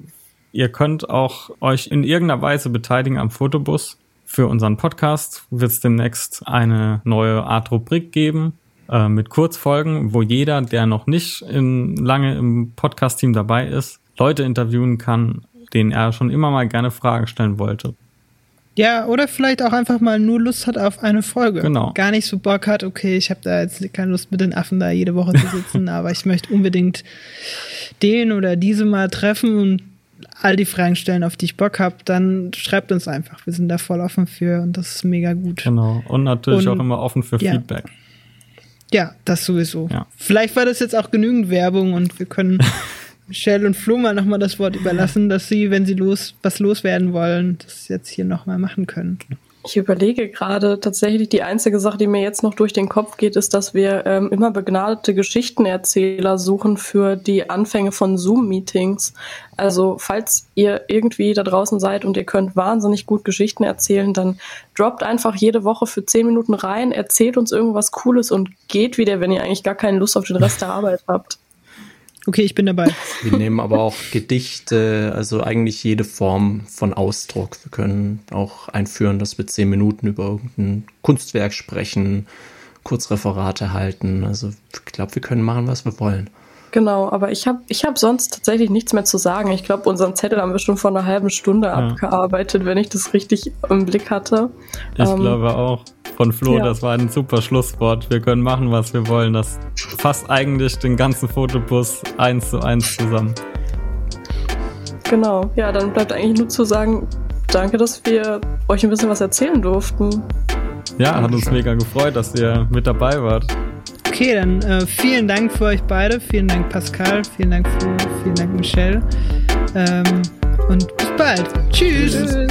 [0.54, 3.98] ihr könnt auch euch in irgendeiner Weise beteiligen am Fotobus
[4.36, 8.52] für unseren Podcast wird es demnächst eine neue Art Rubrik geben
[8.90, 14.44] äh, mit Kurzfolgen, wo jeder, der noch nicht in, lange im Podcast-Team dabei ist, Leute
[14.44, 17.94] interviewen kann, denen er schon immer mal gerne Fragen stellen wollte.
[18.78, 21.62] Ja, oder vielleicht auch einfach mal nur Lust hat auf eine Folge.
[21.62, 21.94] Genau.
[21.94, 24.82] Gar nicht so Bock hat, okay, ich habe da jetzt keine Lust mit den Affen
[24.82, 27.06] da jede Woche zu sitzen, aber ich möchte unbedingt
[28.04, 29.95] den oder diese mal treffen und
[30.42, 33.46] all die Fragen stellen, auf die ich Bock habe, dann schreibt uns einfach.
[33.46, 35.64] Wir sind da voll offen für und das ist mega gut.
[35.64, 36.04] Genau.
[36.08, 37.54] Und natürlich und, auch immer offen für ja.
[37.54, 37.86] Feedback.
[38.94, 39.90] Ja, das sowieso.
[39.92, 40.08] Ja.
[40.16, 42.60] Vielleicht war das jetzt auch genügend Werbung und wir können
[43.28, 47.12] Michelle und Flo mal nochmal das Wort überlassen, dass sie, wenn sie los, was loswerden
[47.14, 49.18] wollen, das jetzt hier nochmal machen können.
[49.68, 53.36] Ich überlege gerade tatsächlich, die einzige Sache, die mir jetzt noch durch den Kopf geht,
[53.36, 59.14] ist, dass wir ähm, immer begnadete Geschichtenerzähler suchen für die Anfänge von Zoom-Meetings.
[59.58, 64.40] Also falls ihr irgendwie da draußen seid und ihr könnt wahnsinnig gut Geschichten erzählen, dann
[64.76, 69.20] droppt einfach jede Woche für zehn Minuten rein, erzählt uns irgendwas Cooles und geht wieder,
[69.20, 71.40] wenn ihr eigentlich gar keine Lust auf den Rest der Arbeit habt.
[72.28, 72.88] Okay, ich bin dabei.
[73.22, 77.58] Wir nehmen aber auch Gedichte, also eigentlich jede Form von Ausdruck.
[77.64, 82.26] Wir können auch einführen, dass wir zehn Minuten über irgendein Kunstwerk sprechen,
[82.84, 84.24] Kurzreferate halten.
[84.24, 86.32] Also ich glaube, wir können machen, was wir wollen.
[86.76, 89.50] Genau, aber ich habe ich hab sonst tatsächlich nichts mehr zu sagen.
[89.50, 91.74] Ich glaube, unseren Zettel haben wir schon vor einer halben Stunde ja.
[91.76, 94.50] abgearbeitet, wenn ich das richtig im Blick hatte.
[94.98, 95.86] Ich ähm, glaube auch.
[96.18, 96.66] Von Flo, ja.
[96.66, 98.10] das war ein super Schlusswort.
[98.10, 99.32] Wir können machen, was wir wollen.
[99.32, 99.58] Das
[100.00, 103.34] fasst eigentlich den ganzen Fotobus eins zu eins zusammen.
[105.10, 107.08] Genau, ja, dann bleibt eigentlich nur zu sagen,
[107.54, 110.22] danke, dass wir euch ein bisschen was erzählen durften.
[110.98, 113.46] Ja, hat uns mega gefreut, dass ihr mit dabei wart.
[114.16, 116.22] Okay, dann äh, vielen Dank für euch beide.
[116.22, 117.22] Vielen Dank, Pascal.
[117.36, 117.98] Vielen Dank, Flo.
[118.24, 119.04] Vielen Dank, Michelle.
[119.76, 120.22] Ähm,
[120.70, 121.44] und bis bald.
[121.70, 122.14] Tschüss.
[122.14, 122.48] Tschüss.